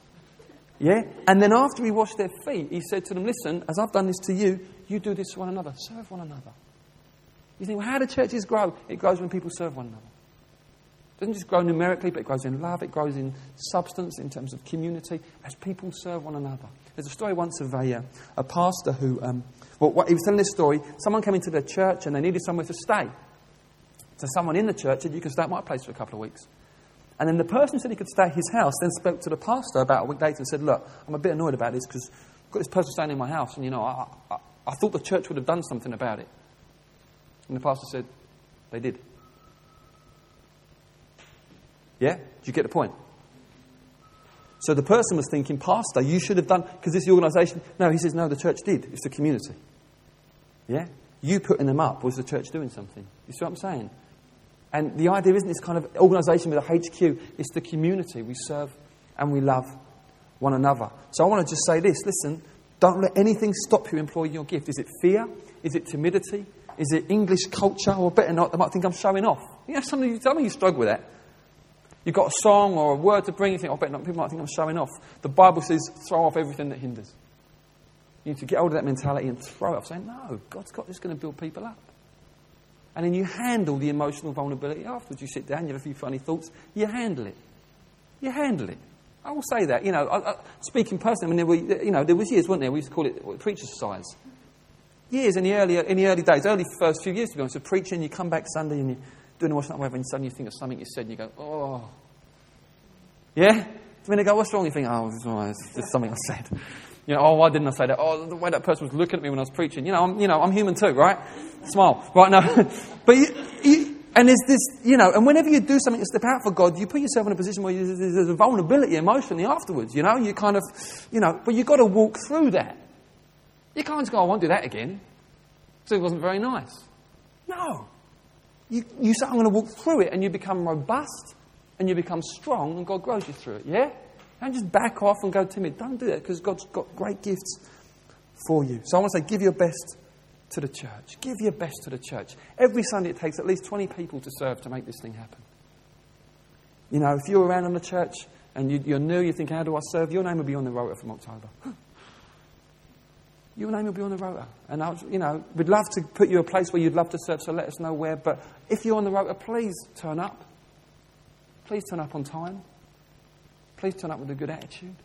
Yeah? 0.79 1.01
And 1.27 1.41
then 1.41 1.53
after 1.53 1.83
he 1.83 1.91
washed 1.91 2.17
their 2.17 2.31
feet, 2.45 2.67
he 2.71 2.81
said 2.81 3.05
to 3.05 3.13
them, 3.13 3.25
listen, 3.25 3.63
as 3.67 3.79
I've 3.79 3.91
done 3.91 4.07
this 4.07 4.19
to 4.25 4.33
you, 4.33 4.59
you 4.87 4.99
do 4.99 5.13
this 5.13 5.33
to 5.33 5.39
one 5.39 5.49
another. 5.49 5.73
Serve 5.75 6.09
one 6.09 6.21
another. 6.21 6.51
You 7.59 7.65
think, 7.65 7.79
well, 7.79 7.87
how 7.87 7.99
do 7.99 8.05
churches 8.05 8.45
grow? 8.45 8.75
It 8.87 8.97
grows 8.97 9.19
when 9.19 9.29
people 9.29 9.49
serve 9.51 9.75
one 9.75 9.87
another. 9.87 10.01
It 11.17 11.21
doesn't 11.21 11.33
just 11.33 11.47
grow 11.47 11.61
numerically, 11.61 12.11
but 12.11 12.19
it 12.19 12.25
grows 12.25 12.45
in 12.45 12.61
love, 12.61 12.83
it 12.83 12.91
grows 12.91 13.17
in 13.17 13.33
substance, 13.55 14.19
in 14.19 14.29
terms 14.29 14.53
of 14.53 14.63
community, 14.65 15.19
as 15.43 15.55
people 15.55 15.91
serve 15.91 16.23
one 16.23 16.35
another. 16.35 16.67
There's 16.95 17.07
a 17.07 17.11
story 17.11 17.33
once 17.33 17.59
of 17.59 17.73
a, 17.73 17.95
uh, 17.95 18.01
a 18.37 18.43
pastor 18.43 18.91
who, 18.91 19.19
um, 19.23 19.43
well, 19.79 19.91
what, 19.91 20.07
he 20.07 20.13
was 20.13 20.21
telling 20.23 20.37
this 20.37 20.51
story. 20.51 20.79
Someone 20.99 21.23
came 21.23 21.33
into 21.33 21.49
the 21.49 21.63
church 21.63 22.05
and 22.05 22.15
they 22.15 22.21
needed 22.21 22.43
somewhere 22.45 22.67
to 22.67 22.73
stay. 22.73 23.09
So 24.17 24.27
someone 24.35 24.55
in 24.55 24.67
the 24.67 24.73
church 24.73 25.01
said, 25.01 25.13
You 25.13 25.21
can 25.21 25.31
stay 25.31 25.41
at 25.41 25.49
my 25.49 25.61
place 25.61 25.85
for 25.85 25.91
a 25.91 25.95
couple 25.95 26.19
of 26.19 26.21
weeks. 26.21 26.47
And 27.19 27.27
then 27.27 27.37
the 27.37 27.43
person 27.43 27.75
who 27.75 27.79
said 27.79 27.91
he 27.91 27.97
could 27.97 28.07
stay 28.07 28.23
at 28.23 28.35
his 28.35 28.49
house 28.51 28.73
then 28.79 28.91
spoke 28.91 29.21
to 29.21 29.29
the 29.29 29.37
pastor 29.37 29.79
about 29.79 30.03
a 30.03 30.05
week 30.05 30.21
later 30.21 30.37
and 30.37 30.47
said, 30.47 30.61
Look, 30.61 30.87
I'm 31.07 31.15
a 31.15 31.19
bit 31.19 31.31
annoyed 31.31 31.53
about 31.53 31.73
this 31.73 31.85
because 31.85 32.09
I've 32.11 32.51
got 32.51 32.59
this 32.59 32.67
person 32.67 32.91
staying 32.91 33.11
in 33.11 33.17
my 33.17 33.27
house, 33.27 33.55
and 33.55 33.65
you 33.65 33.71
know, 33.71 33.83
I, 33.83 34.07
I, 34.29 34.37
I 34.67 34.75
thought 34.75 34.91
the 34.91 34.99
church 34.99 35.29
would 35.29 35.37
have 35.37 35.45
done 35.45 35.63
something 35.63 35.93
about 35.93 36.19
it. 36.19 36.27
And 37.47 37.57
the 37.57 37.61
pastor 37.61 37.85
said, 37.91 38.05
They 38.71 38.79
did. 38.79 38.99
Yeah? 41.99 42.15
Do 42.15 42.23
you 42.43 42.53
get 42.53 42.63
the 42.63 42.69
point? 42.69 42.93
So 44.59 44.73
the 44.73 44.83
person 44.83 45.17
was 45.17 45.27
thinking, 45.29 45.57
Pastor, 45.57 46.01
you 46.01 46.19
should 46.19 46.37
have 46.37 46.47
done, 46.47 46.61
because 46.61 46.93
this 46.93 47.01
is 47.01 47.05
the 47.05 47.11
organisation. 47.11 47.61
No, 47.79 47.89
he 47.89 47.97
says, 47.97 48.13
No, 48.13 48.27
the 48.27 48.35
church 48.35 48.57
did. 48.65 48.85
It's 48.85 49.03
the 49.03 49.09
community. 49.09 49.53
Yeah? 50.67 50.87
You 51.21 51.39
putting 51.39 51.65
them 51.65 51.79
up 51.79 52.03
was 52.03 52.15
the 52.15 52.23
church 52.23 52.47
doing 52.51 52.69
something. 52.69 53.05
You 53.27 53.33
see 53.33 53.43
what 53.43 53.49
I'm 53.49 53.55
saying? 53.55 53.89
And 54.77 54.95
the 54.95 55.09
idea 55.09 55.33
isn't 55.33 55.47
this 55.47 55.59
kind 55.59 55.79
of 55.79 55.87
organisation 55.95 56.51
with 56.51 56.59
a 56.59 56.61
HQ, 56.61 57.19
it's 57.39 57.49
the 57.51 57.61
community. 57.61 58.21
We 58.21 58.35
serve 58.35 58.71
and 59.17 59.31
we 59.31 59.41
love 59.41 59.65
one 60.37 60.53
another. 60.53 60.91
So 61.09 61.23
I 61.23 61.27
want 61.27 61.47
to 61.47 61.51
just 61.51 61.65
say 61.65 61.79
this 61.79 61.97
listen, 62.05 62.43
don't 62.79 63.01
let 63.01 63.17
anything 63.17 63.55
stop 63.55 63.91
you 63.91 63.97
employing 63.97 64.33
your 64.33 64.43
gift. 64.43 64.69
Is 64.69 64.77
it 64.77 64.85
fear? 65.01 65.27
Is 65.63 65.73
it 65.73 65.87
timidity? 65.87 66.45
Is 66.77 66.91
it 66.93 67.05
English 67.09 67.47
culture? 67.49 67.91
Or 67.91 68.11
better 68.11 68.31
not, 68.31 68.51
they 68.51 68.59
might 68.59 68.71
think 68.71 68.85
I'm 68.85 68.91
showing 68.91 69.25
off. 69.25 69.41
You 69.67 69.73
know, 69.73 69.81
some 69.81 70.03
of 70.03 70.09
you, 70.09 70.19
some 70.21 70.37
of 70.37 70.43
you 70.43 70.51
struggle 70.51 70.77
with 70.81 70.89
that. 70.89 71.09
You've 72.05 72.13
got 72.13 72.27
a 72.27 72.35
song 72.43 72.75
or 72.75 72.91
a 72.91 72.95
word 72.95 73.25
to 73.25 73.31
bring, 73.31 73.53
you 73.53 73.57
think, 73.57 73.73
oh, 73.73 73.77
better 73.77 73.93
not, 73.93 74.05
people 74.05 74.21
might 74.21 74.29
think 74.29 74.41
I'm 74.41 74.47
showing 74.55 74.77
off. 74.77 74.91
The 75.23 75.29
Bible 75.29 75.63
says 75.63 75.89
throw 76.07 76.25
off 76.25 76.37
everything 76.37 76.69
that 76.69 76.77
hinders. 76.77 77.11
You 78.25 78.33
need 78.33 78.39
to 78.41 78.45
get 78.45 78.59
hold 78.59 78.73
of 78.73 78.75
that 78.75 78.85
mentality 78.85 79.27
and 79.27 79.43
throw 79.43 79.73
it 79.73 79.77
off, 79.77 79.87
saying, 79.87 80.05
no, 80.05 80.39
God's 80.51 80.71
got 80.71 80.85
this 80.85 80.99
going 80.99 81.15
to 81.15 81.19
build 81.19 81.35
people 81.39 81.65
up. 81.65 81.79
And 82.97 83.05
then 83.05 83.13
you 83.13 83.25
handle 83.25 83.77
the 83.77 83.89
emotional 83.89 84.33
vulnerability 84.33 84.83
afterwards. 84.83 85.21
You 85.21 85.27
sit 85.27 85.45
down, 85.45 85.67
you 85.67 85.73
have 85.73 85.81
a 85.81 85.83
few 85.83 85.93
funny 85.93 86.17
thoughts, 86.17 86.49
you 86.73 86.87
handle 86.87 87.27
it. 87.27 87.35
You 88.21 88.31
handle 88.31 88.69
it. 88.69 88.79
I 89.23 89.33
will 89.33 89.43
say 89.43 89.65
that. 89.65 89.85
You 89.85 89.91
know, 89.91 90.07
I, 90.07 90.31
I, 90.31 90.35
speaking 90.61 90.97
personally, 90.97 91.27
I 91.27 91.27
mean, 91.27 91.37
there 91.37 91.45
were, 91.77 91.83
you 91.83 91.91
know, 91.91 92.03
there 92.03 92.15
was 92.15 92.31
years, 92.31 92.47
weren't 92.47 92.61
there? 92.61 92.71
We 92.71 92.79
used 92.79 92.89
to 92.89 92.95
call 92.95 93.05
it 93.05 93.39
preacher's 93.39 93.79
size. 93.79 94.03
Years 95.11 95.37
in 95.37 95.43
the 95.43 95.53
early, 95.53 95.77
in 95.77 95.95
the 95.95 96.07
early 96.07 96.23
days, 96.23 96.47
early 96.47 96.65
first 96.79 97.03
few 97.03 97.13
years, 97.13 97.29
to 97.29 97.35
be 97.35 97.41
honest, 97.41 97.57
of 97.57 97.63
preaching, 97.63 98.01
you 98.01 98.09
come 98.09 98.31
back 98.31 98.45
Sunday 98.51 98.79
and 98.79 98.89
you're 98.89 98.99
doing 99.37 99.51
the 99.51 99.55
washing 99.55 99.73
up, 99.73 99.77
whatever, 99.77 99.97
and 99.97 100.05
suddenly 100.09 100.29
you 100.29 100.35
think 100.35 100.47
of 100.47 100.55
something 100.55 100.79
you 100.79 100.85
said 100.95 101.01
and 101.01 101.11
you 101.11 101.17
go, 101.17 101.31
oh. 101.37 101.87
Yeah? 103.35 103.63
When 104.07 104.17
they 104.17 104.23
go, 104.23 104.35
what's 104.35 104.51
wrong? 104.51 104.65
You 104.65 104.71
think, 104.71 104.87
oh, 104.89 105.11
it's 105.49 105.75
just 105.75 105.91
something 105.91 106.11
I 106.11 106.15
said. 106.15 106.49
You 107.07 107.15
know, 107.15 107.21
oh, 107.21 107.33
why 107.35 107.49
didn't 107.49 107.69
I 107.69 107.71
say 107.71 107.87
that? 107.87 107.97
Oh, 107.99 108.25
the 108.25 108.35
way 108.35 108.49
that 108.49 108.63
person 108.63 108.85
was 108.85 108.93
looking 108.93 109.17
at 109.17 109.23
me 109.23 109.29
when 109.29 109.39
I 109.39 109.43
was 109.43 109.49
preaching. 109.49 109.85
You 109.85 109.93
know, 109.93 110.03
I'm, 110.03 110.19
you 110.19 110.27
know, 110.27 110.41
I'm 110.41 110.51
human 110.51 110.75
too, 110.75 110.89
right? 110.89 111.17
Smile. 111.63 112.11
Right, 112.13 112.29
no. 112.29 112.41
but 113.05 113.15
you, 113.15 113.27
you, 113.63 114.03
and 114.13 114.27
there's 114.27 114.41
this, 114.45 114.59
you 114.83 114.97
know, 114.97 115.13
and 115.13 115.25
whenever 115.25 115.47
you 115.47 115.61
do 115.61 115.79
something 115.79 116.01
to 116.01 116.05
step 116.05 116.23
out 116.25 116.43
for 116.43 116.51
God, 116.51 116.77
you 116.77 116.85
put 116.85 116.99
yourself 116.99 117.25
in 117.27 117.31
a 117.31 117.35
position 117.35 117.63
where 117.63 117.73
there's 117.73 118.29
a 118.29 118.35
vulnerability 118.35 118.97
emotionally 118.97 119.45
afterwards, 119.45 119.95
you 119.95 120.03
know? 120.03 120.17
You 120.17 120.33
kind 120.33 120.57
of, 120.57 120.63
you 121.11 121.21
know, 121.21 121.39
but 121.45 121.55
you've 121.55 121.65
got 121.65 121.77
to 121.77 121.85
walk 121.85 122.17
through 122.27 122.51
that. 122.51 122.75
You 123.73 123.85
can't 123.85 124.01
just 124.01 124.11
go, 124.11 124.17
oh, 124.17 124.23
I 124.23 124.25
won't 124.25 124.41
do 124.41 124.49
that 124.49 124.65
again. 124.65 124.99
So 125.85 125.95
it 125.95 126.01
wasn't 126.01 126.19
very 126.19 126.39
nice. 126.39 126.83
No. 127.47 127.87
You, 128.69 128.83
you 128.99 129.13
say, 129.13 129.27
I'm 129.27 129.33
going 129.33 129.45
to 129.45 129.49
walk 129.49 129.69
through 129.69 130.01
it, 130.01 130.09
and 130.11 130.21
you 130.21 130.29
become 130.29 130.67
robust, 130.67 131.35
and 131.79 131.87
you 131.87 131.95
become 131.95 132.21
strong, 132.21 132.77
and 132.77 132.85
God 132.85 133.01
grows 133.03 133.25
you 133.27 133.33
through 133.33 133.57
it, 133.57 133.65
yeah? 133.65 133.91
Don't 134.39 134.53
just 134.53 134.71
back 134.71 135.01
off 135.01 135.17
and 135.23 135.33
go 135.33 135.45
timid. 135.45 135.77
Don't 135.77 135.97
do 135.97 136.07
that 136.07 136.21
because 136.21 136.39
God's 136.39 136.65
got 136.65 136.95
great 136.95 137.21
gifts 137.21 137.59
for 138.47 138.63
you. 138.63 138.81
So 138.85 138.97
I 138.97 139.01
want 139.01 139.11
to 139.13 139.19
say, 139.19 139.25
give 139.27 139.41
your 139.41 139.51
best 139.51 139.97
to 140.51 140.61
the 140.61 140.67
church. 140.67 141.19
Give 141.21 141.35
your 141.39 141.51
best 141.51 141.75
to 141.83 141.89
the 141.89 141.97
church. 141.97 142.35
Every 142.57 142.83
Sunday 142.83 143.09
it 143.09 143.17
takes 143.17 143.39
at 143.39 143.45
least 143.45 143.65
20 143.65 143.87
people 143.87 144.19
to 144.21 144.29
serve 144.37 144.61
to 144.61 144.69
make 144.69 144.85
this 144.85 144.99
thing 145.01 145.13
happen. 145.13 145.39
You 146.91 146.99
know, 146.99 147.15
if 147.15 147.29
you're 147.29 147.45
around 147.45 147.65
in 147.65 147.73
the 147.73 147.79
church 147.79 148.13
and 148.55 148.71
you, 148.71 148.95
are 148.95 148.99
new, 148.99 149.21
you 149.21 149.33
think, 149.33 149.49
how 149.49 149.63
do 149.63 149.75
I 149.75 149.79
serve? 149.91 150.11
Your 150.11 150.23
name 150.23 150.37
will 150.37 150.45
be 150.45 150.55
on 150.55 150.63
the 150.63 150.71
rota 150.71 150.95
from 150.95 151.11
October. 151.11 151.49
Your 153.57 153.71
name 153.71 153.85
will 153.85 153.93
be 153.93 154.03
on 154.03 154.11
the 154.11 154.17
rota. 154.17 154.45
And, 154.69 154.83
I, 154.83 154.95
you 155.09 155.17
know, 155.17 155.43
we'd 155.55 155.67
love 155.67 155.85
to 155.93 156.01
put 156.13 156.29
you 156.29 156.39
a 156.39 156.43
place 156.43 156.71
where 156.71 156.81
you'd 156.81 156.93
love 156.93 157.09
to 157.09 157.17
serve, 157.25 157.41
so 157.41 157.51
let 157.51 157.67
us 157.67 157.79
know 157.79 157.91
where. 157.91 158.15
But 158.15 158.41
if 158.69 158.85
you're 158.85 158.97
on 158.97 159.03
the 159.03 159.09
rota, 159.09 159.33
please 159.33 159.73
turn 159.95 160.19
up. 160.19 160.45
Please 161.65 161.83
turn 161.89 161.99
up 161.99 162.13
on 162.13 162.23
time. 162.23 162.61
Please 163.77 163.95
turn 163.95 164.11
up 164.11 164.19
with 164.19 164.29
a 164.29 164.35
good 164.35 164.49
attitude. 164.49 164.95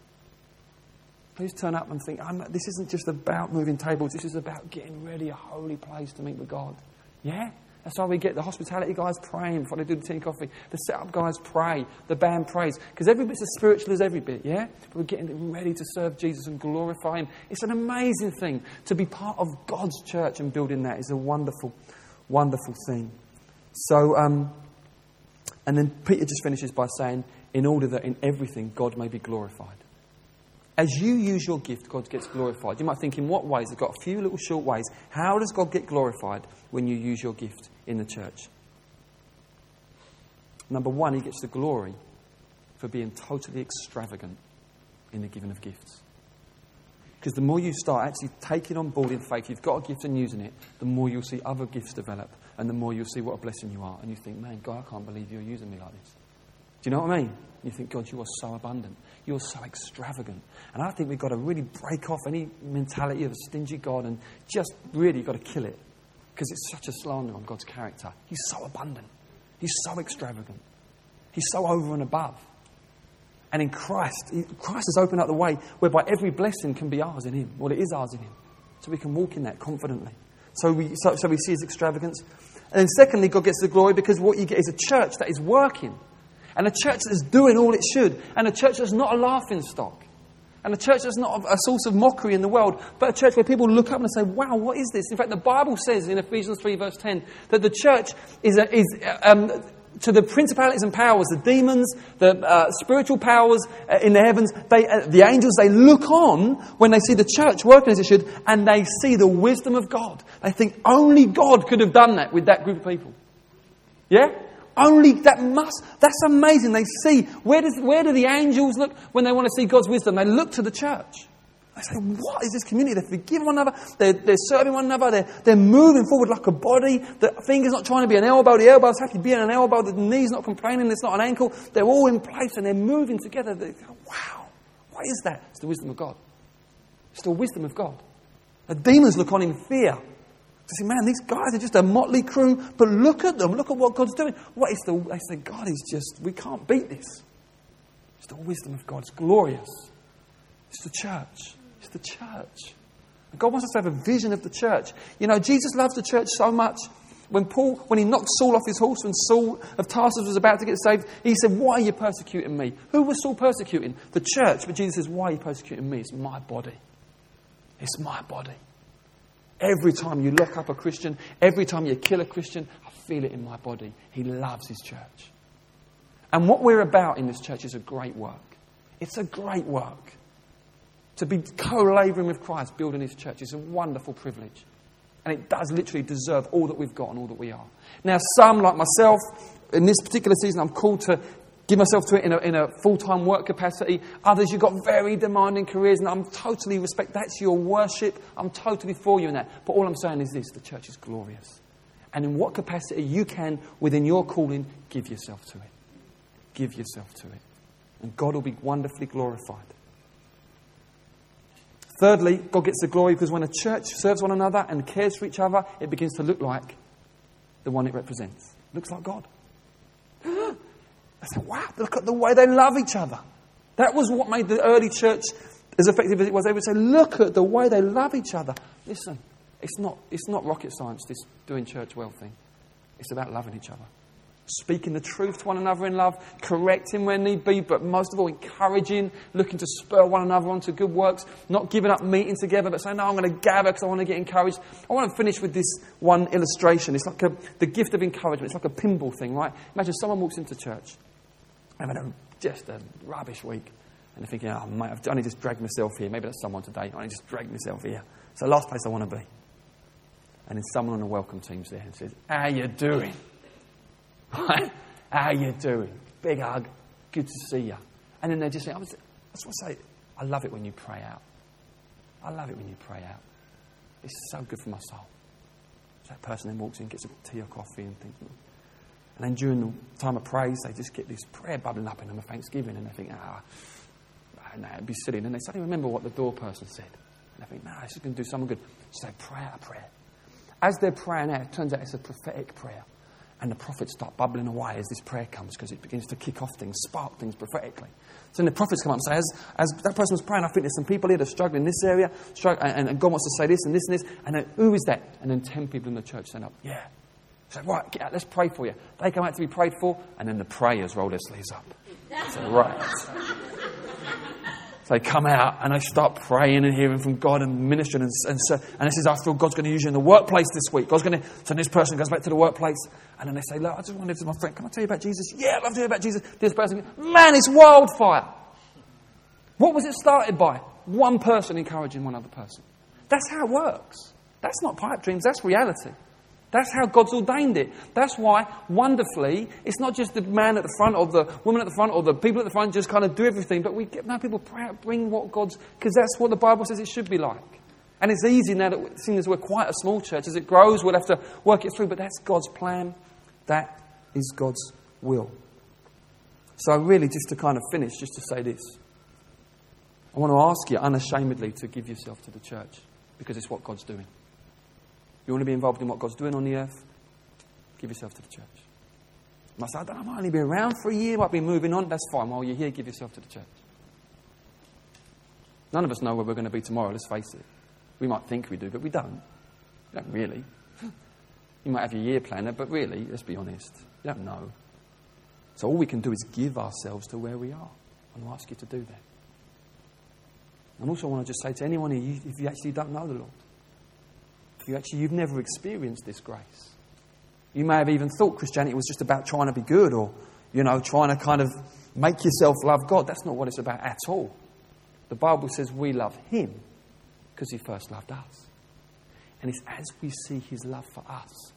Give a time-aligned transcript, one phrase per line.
[1.35, 5.05] Please turn up and think, this isn't just about moving tables, this is about getting
[5.05, 6.77] ready a holy place to meet with God.
[7.23, 7.51] Yeah?
[7.85, 10.49] That's why we get the hospitality guys praying before they do the tea and coffee.
[10.71, 11.85] The setup guys pray.
[12.07, 12.79] The band prays.
[12.91, 14.69] Because every bit's as spiritual as every bit, yeah?
[14.89, 17.29] But we're getting ready to serve Jesus and glorify Him.
[17.51, 18.63] It's an amazing thing.
[18.85, 21.75] To be part of God's church and building that is a wonderful,
[22.29, 23.11] wonderful thing.
[23.73, 24.53] So, um,
[25.67, 29.19] and then Peter just finishes by saying, in order that in everything God may be
[29.19, 29.77] glorified.
[30.77, 32.81] As you use your gift, God gets glorified.
[32.81, 33.69] You might think, in what ways?
[33.71, 34.85] I've got a few little short ways.
[35.11, 38.49] How does God get glorified when you use your gift in the church?
[40.71, 41.95] Number one, He gets the glory
[42.79, 44.39] for being totally extravagant
[45.13, 46.01] in the giving of gifts.
[47.21, 50.05] Because the more you start actually taking on board in faith, you've got a gift
[50.05, 53.21] and using it, the more you'll see other gifts develop, and the more you'll see
[53.21, 53.99] what a blessing you are.
[54.03, 56.15] And you think, man, God, I can't believe you're using me like this.
[56.83, 57.33] Do you know what I mean?
[57.63, 58.97] You think, God, you are so abundant.
[59.25, 60.43] You're so extravagant.
[60.75, 64.05] And I think we've got to really break off any mentality of a stingy God
[64.05, 64.19] and
[64.53, 65.79] just really got to kill it.
[66.35, 68.13] Because it's such a slander on God's character.
[68.27, 69.07] He's so abundant.
[69.61, 70.61] He's so extravagant.
[71.31, 72.37] He's so over and above.
[73.53, 77.27] And in Christ, Christ has opened up the way whereby every blessing can be ours
[77.27, 77.51] in Him.
[77.59, 78.33] Well, it is ours in Him.
[78.81, 80.13] so we can walk in that confidently.
[80.55, 82.21] So we, so, so we see his extravagance.
[82.73, 85.29] And then, secondly, God gets the glory because what you get is a church that
[85.29, 85.99] is working,
[86.57, 89.17] and a church that is doing all it should, and a church that's not a
[89.17, 90.05] laughing stock.
[90.65, 93.35] And a church that's not a source of mockery in the world, but a church
[93.35, 95.11] where people look up and say, wow, what is this?
[95.11, 98.13] In fact, the Bible says in Ephesians 3, verse 10, that the church
[98.45, 98.87] is, a, is
[99.25, 99.51] um,
[100.01, 104.53] to the principalities and powers, the demons, the uh, spiritual powers uh, in the heavens,
[104.69, 108.07] they, uh, the angels, they look on when they see the church working as it
[108.07, 110.23] should, and they see the wisdom of God.
[110.43, 113.13] They think only God could have done that with that group of people.
[114.09, 114.29] Yeah?
[114.77, 116.73] Only that must, that's amazing.
[116.73, 119.89] They see, where, does, where do the angels look when they want to see God's
[119.89, 120.15] wisdom?
[120.15, 121.27] They look to the church.
[121.83, 123.01] Say, what is this community?
[123.01, 126.53] They forgive one another, they're, they're serving one another, they're, they're moving forward like a
[126.53, 126.99] body.
[126.99, 129.93] The finger's not trying to be an elbow, the elbow's happy being an elbow, the
[129.93, 131.53] knee's not complaining, it's not an ankle.
[131.73, 133.55] They're all in place and they're moving together.
[133.55, 134.47] They go, wow,
[134.91, 135.43] what is that?
[135.51, 136.17] It's the wisdom of God.
[137.13, 138.01] It's the wisdom of God.
[138.69, 139.99] The demons look on in fear.
[140.73, 143.53] They say, man, these guys are just a motley crew, but look at them.
[143.53, 144.35] Look at what God's doing.
[144.55, 147.23] What is the, they say, God is just, we can't beat this.
[148.19, 149.01] It's the wisdom of God.
[149.01, 149.69] It's glorious.
[150.71, 151.57] It's the church.
[151.93, 152.75] The church.
[153.39, 154.93] God wants us to have a vision of the church.
[155.19, 156.79] You know, Jesus loved the church so much.
[157.31, 160.59] When Paul, when he knocked Saul off his horse, when Saul of Tarsus was about
[160.61, 162.75] to get saved, he said, Why are you persecuting me?
[162.91, 163.95] Who was Saul persecuting?
[164.13, 164.67] The church.
[164.67, 166.01] But Jesus says, Why are you persecuting me?
[166.01, 166.77] It's my body.
[167.81, 168.53] It's my body.
[169.61, 173.25] Every time you lock up a Christian, every time you kill a Christian, I feel
[173.25, 173.95] it in my body.
[174.11, 175.31] He loves his church.
[176.33, 178.57] And what we're about in this church is a great work.
[179.01, 180.13] It's a great work.
[181.17, 184.65] To be co laboring with Christ, building his church, is a wonderful privilege.
[185.25, 187.65] And it does literally deserve all that we've got and all that we are.
[188.03, 189.21] Now, some, like myself,
[189.73, 191.21] in this particular season, I'm called to
[191.69, 194.01] give myself to it in a, in a full time work capacity.
[194.25, 198.21] Others, you've got very demanding careers, and I'm totally respect that's your worship.
[198.37, 199.51] I'm totally for you in that.
[199.65, 201.61] But all I'm saying is this the church is glorious.
[202.15, 205.71] And in what capacity you can, within your calling, give yourself to it.
[206.53, 207.41] Give yourself to it.
[208.03, 209.65] And God will be wonderfully glorified.
[212.03, 215.25] Thirdly, God gets the glory because when a church serves one another and cares for
[215.25, 216.75] each other, it begins to look like
[217.63, 218.57] the one it represents.
[218.75, 219.25] Looks like God.
[220.25, 220.57] I
[221.33, 223.21] said, wow, look at the way they love each other.
[223.77, 225.23] That was what made the early church
[225.79, 226.45] as effective as it was.
[226.45, 228.57] They would say, look at the way they love each other.
[228.85, 229.17] Listen,
[229.61, 232.33] it's not, it's not rocket science, this doing church well thing.
[232.99, 233.85] It's about loving each other.
[234.61, 238.21] Speaking the truth to one another in love, correcting where need be, but most of
[238.21, 242.37] all, encouraging, looking to spur one another on to good works, not giving up meeting
[242.39, 244.59] together, but saying, No, I'm going to gather because I want to get encouraged.
[244.91, 246.95] I want to finish with this one illustration.
[246.95, 248.53] It's like a, the gift of encouragement.
[248.53, 249.53] It's like a pinball thing, right?
[249.75, 250.97] Imagine someone walks into church
[251.79, 253.73] having a, just a rubbish week.
[254.15, 256.11] And they're thinking, oh, mate, I've only just dragged myself here.
[256.11, 256.91] Maybe that's someone today.
[256.93, 258.03] I only just dragged myself here.
[258.33, 259.23] It's the last place I want to be.
[260.49, 263.15] And then someone on the welcome team's there and says, how you doing?
[264.33, 264.71] Right?
[265.11, 265.93] How you doing?
[266.23, 266.69] Big hug.
[267.11, 267.77] Good to see you.
[268.23, 268.97] And then they just say, I just
[269.35, 269.77] want to say,
[270.17, 271.23] I love it when you pray out.
[272.25, 273.21] I love it when you pray out.
[274.05, 275.07] It's so good for my soul.
[276.05, 278.17] So that person then walks in, gets a tea or coffee and thinks,
[279.17, 282.09] and then during the time of praise, they just get this prayer bubbling up in
[282.09, 283.43] them of thanksgiving, and they think, ah,
[284.57, 285.19] no, it'd be silly.
[285.19, 286.87] And then they suddenly remember what the door person said.
[287.37, 288.59] And they think, no, this is going to do someone good.
[288.91, 289.87] So they pray out a prayer.
[290.61, 292.85] As they're praying out, it turns out it's a prophetic prayer.
[293.43, 296.41] And the prophets start bubbling away as this prayer comes because it begins to kick
[296.41, 297.89] off things, spark things prophetically.
[298.33, 300.49] So then the prophets come up and say, as, as that person was praying, I
[300.49, 302.11] think there's some people here that are struggling in this area,
[302.45, 304.05] and, and God wants to say this and this and this.
[304.25, 305.03] And then, who is that?
[305.21, 306.87] And then 10 people in the church stand up, yeah,
[307.53, 308.75] so, right, get out, let's pray for you.
[308.99, 311.65] They come out to be prayed for, and then the prayers roll their sleeves up.
[312.31, 313.49] So, right.
[314.85, 318.03] So they come out and they start praying and hearing from God and ministering.
[318.03, 320.01] And, and, so, and this is, I feel God's going to use you in the
[320.01, 320.89] workplace this week.
[320.89, 322.79] God's going to, so this person goes back to the workplace
[323.21, 324.87] and then they say, Look, I just wanted to my friend, can I tell you
[324.87, 325.33] about Jesus?
[325.37, 326.23] Yeah, I'd love to hear about Jesus.
[326.41, 328.29] This person, man, it's wildfire.
[329.59, 330.57] What was it started by?
[330.87, 332.65] One person encouraging one other person.
[333.09, 334.13] That's how it works.
[334.41, 335.91] That's not pipe dreams, that's reality.
[336.53, 337.73] That's how God's ordained it.
[337.95, 341.67] That's why, wonderfully, it's not just the man at the front or the woman at
[341.67, 343.87] the front or the people at the front just kind of do everything, but we
[343.87, 344.43] get now people
[344.83, 347.41] bring what God's, because that's what the Bible says it should be like.
[348.03, 350.85] And it's easy now that, seeing as we're quite a small church, as it grows,
[350.85, 352.95] we'll have to work it through, but that's God's plan.
[353.47, 353.81] That
[354.15, 355.31] is God's will.
[356.57, 358.61] So, really, just to kind of finish, just to say this
[360.15, 362.81] I want to ask you unashamedly to give yourself to the church
[363.17, 364.07] because it's what God's doing.
[365.27, 366.85] You want to be involved in what God's doing on the earth?
[367.79, 368.45] Give yourself to the church.
[369.57, 371.73] You might say, I, I might only be around for a year, might be moving
[371.75, 371.89] on.
[371.89, 372.29] That's fine.
[372.29, 373.45] While you're here, give yourself to the church.
[375.73, 377.45] None of us know where we're going to be tomorrow, let's face it.
[377.99, 379.23] We might think we do, but we don't.
[379.93, 380.45] We don't really.
[381.65, 384.51] You might have your year planner, but really, let's be honest, you don't know.
[385.55, 387.71] So all we can do is give ourselves to where we are.
[388.17, 389.01] I want to ask you to do that.
[390.81, 393.07] And also, I want to just say to anyone here, if you actually don't know
[393.07, 393.31] the Lord,
[394.69, 396.71] you actually you've never experienced this grace,
[397.55, 400.13] you may have even thought Christianity was just about trying to be good or,
[400.53, 401.51] you know, trying to kind of
[401.95, 403.07] make yourself love God.
[403.07, 404.35] That's not what it's about at all.
[405.09, 406.55] The Bible says we love Him
[407.35, 408.47] because He first loved us.
[409.43, 411.53] And it's as we see His love for us,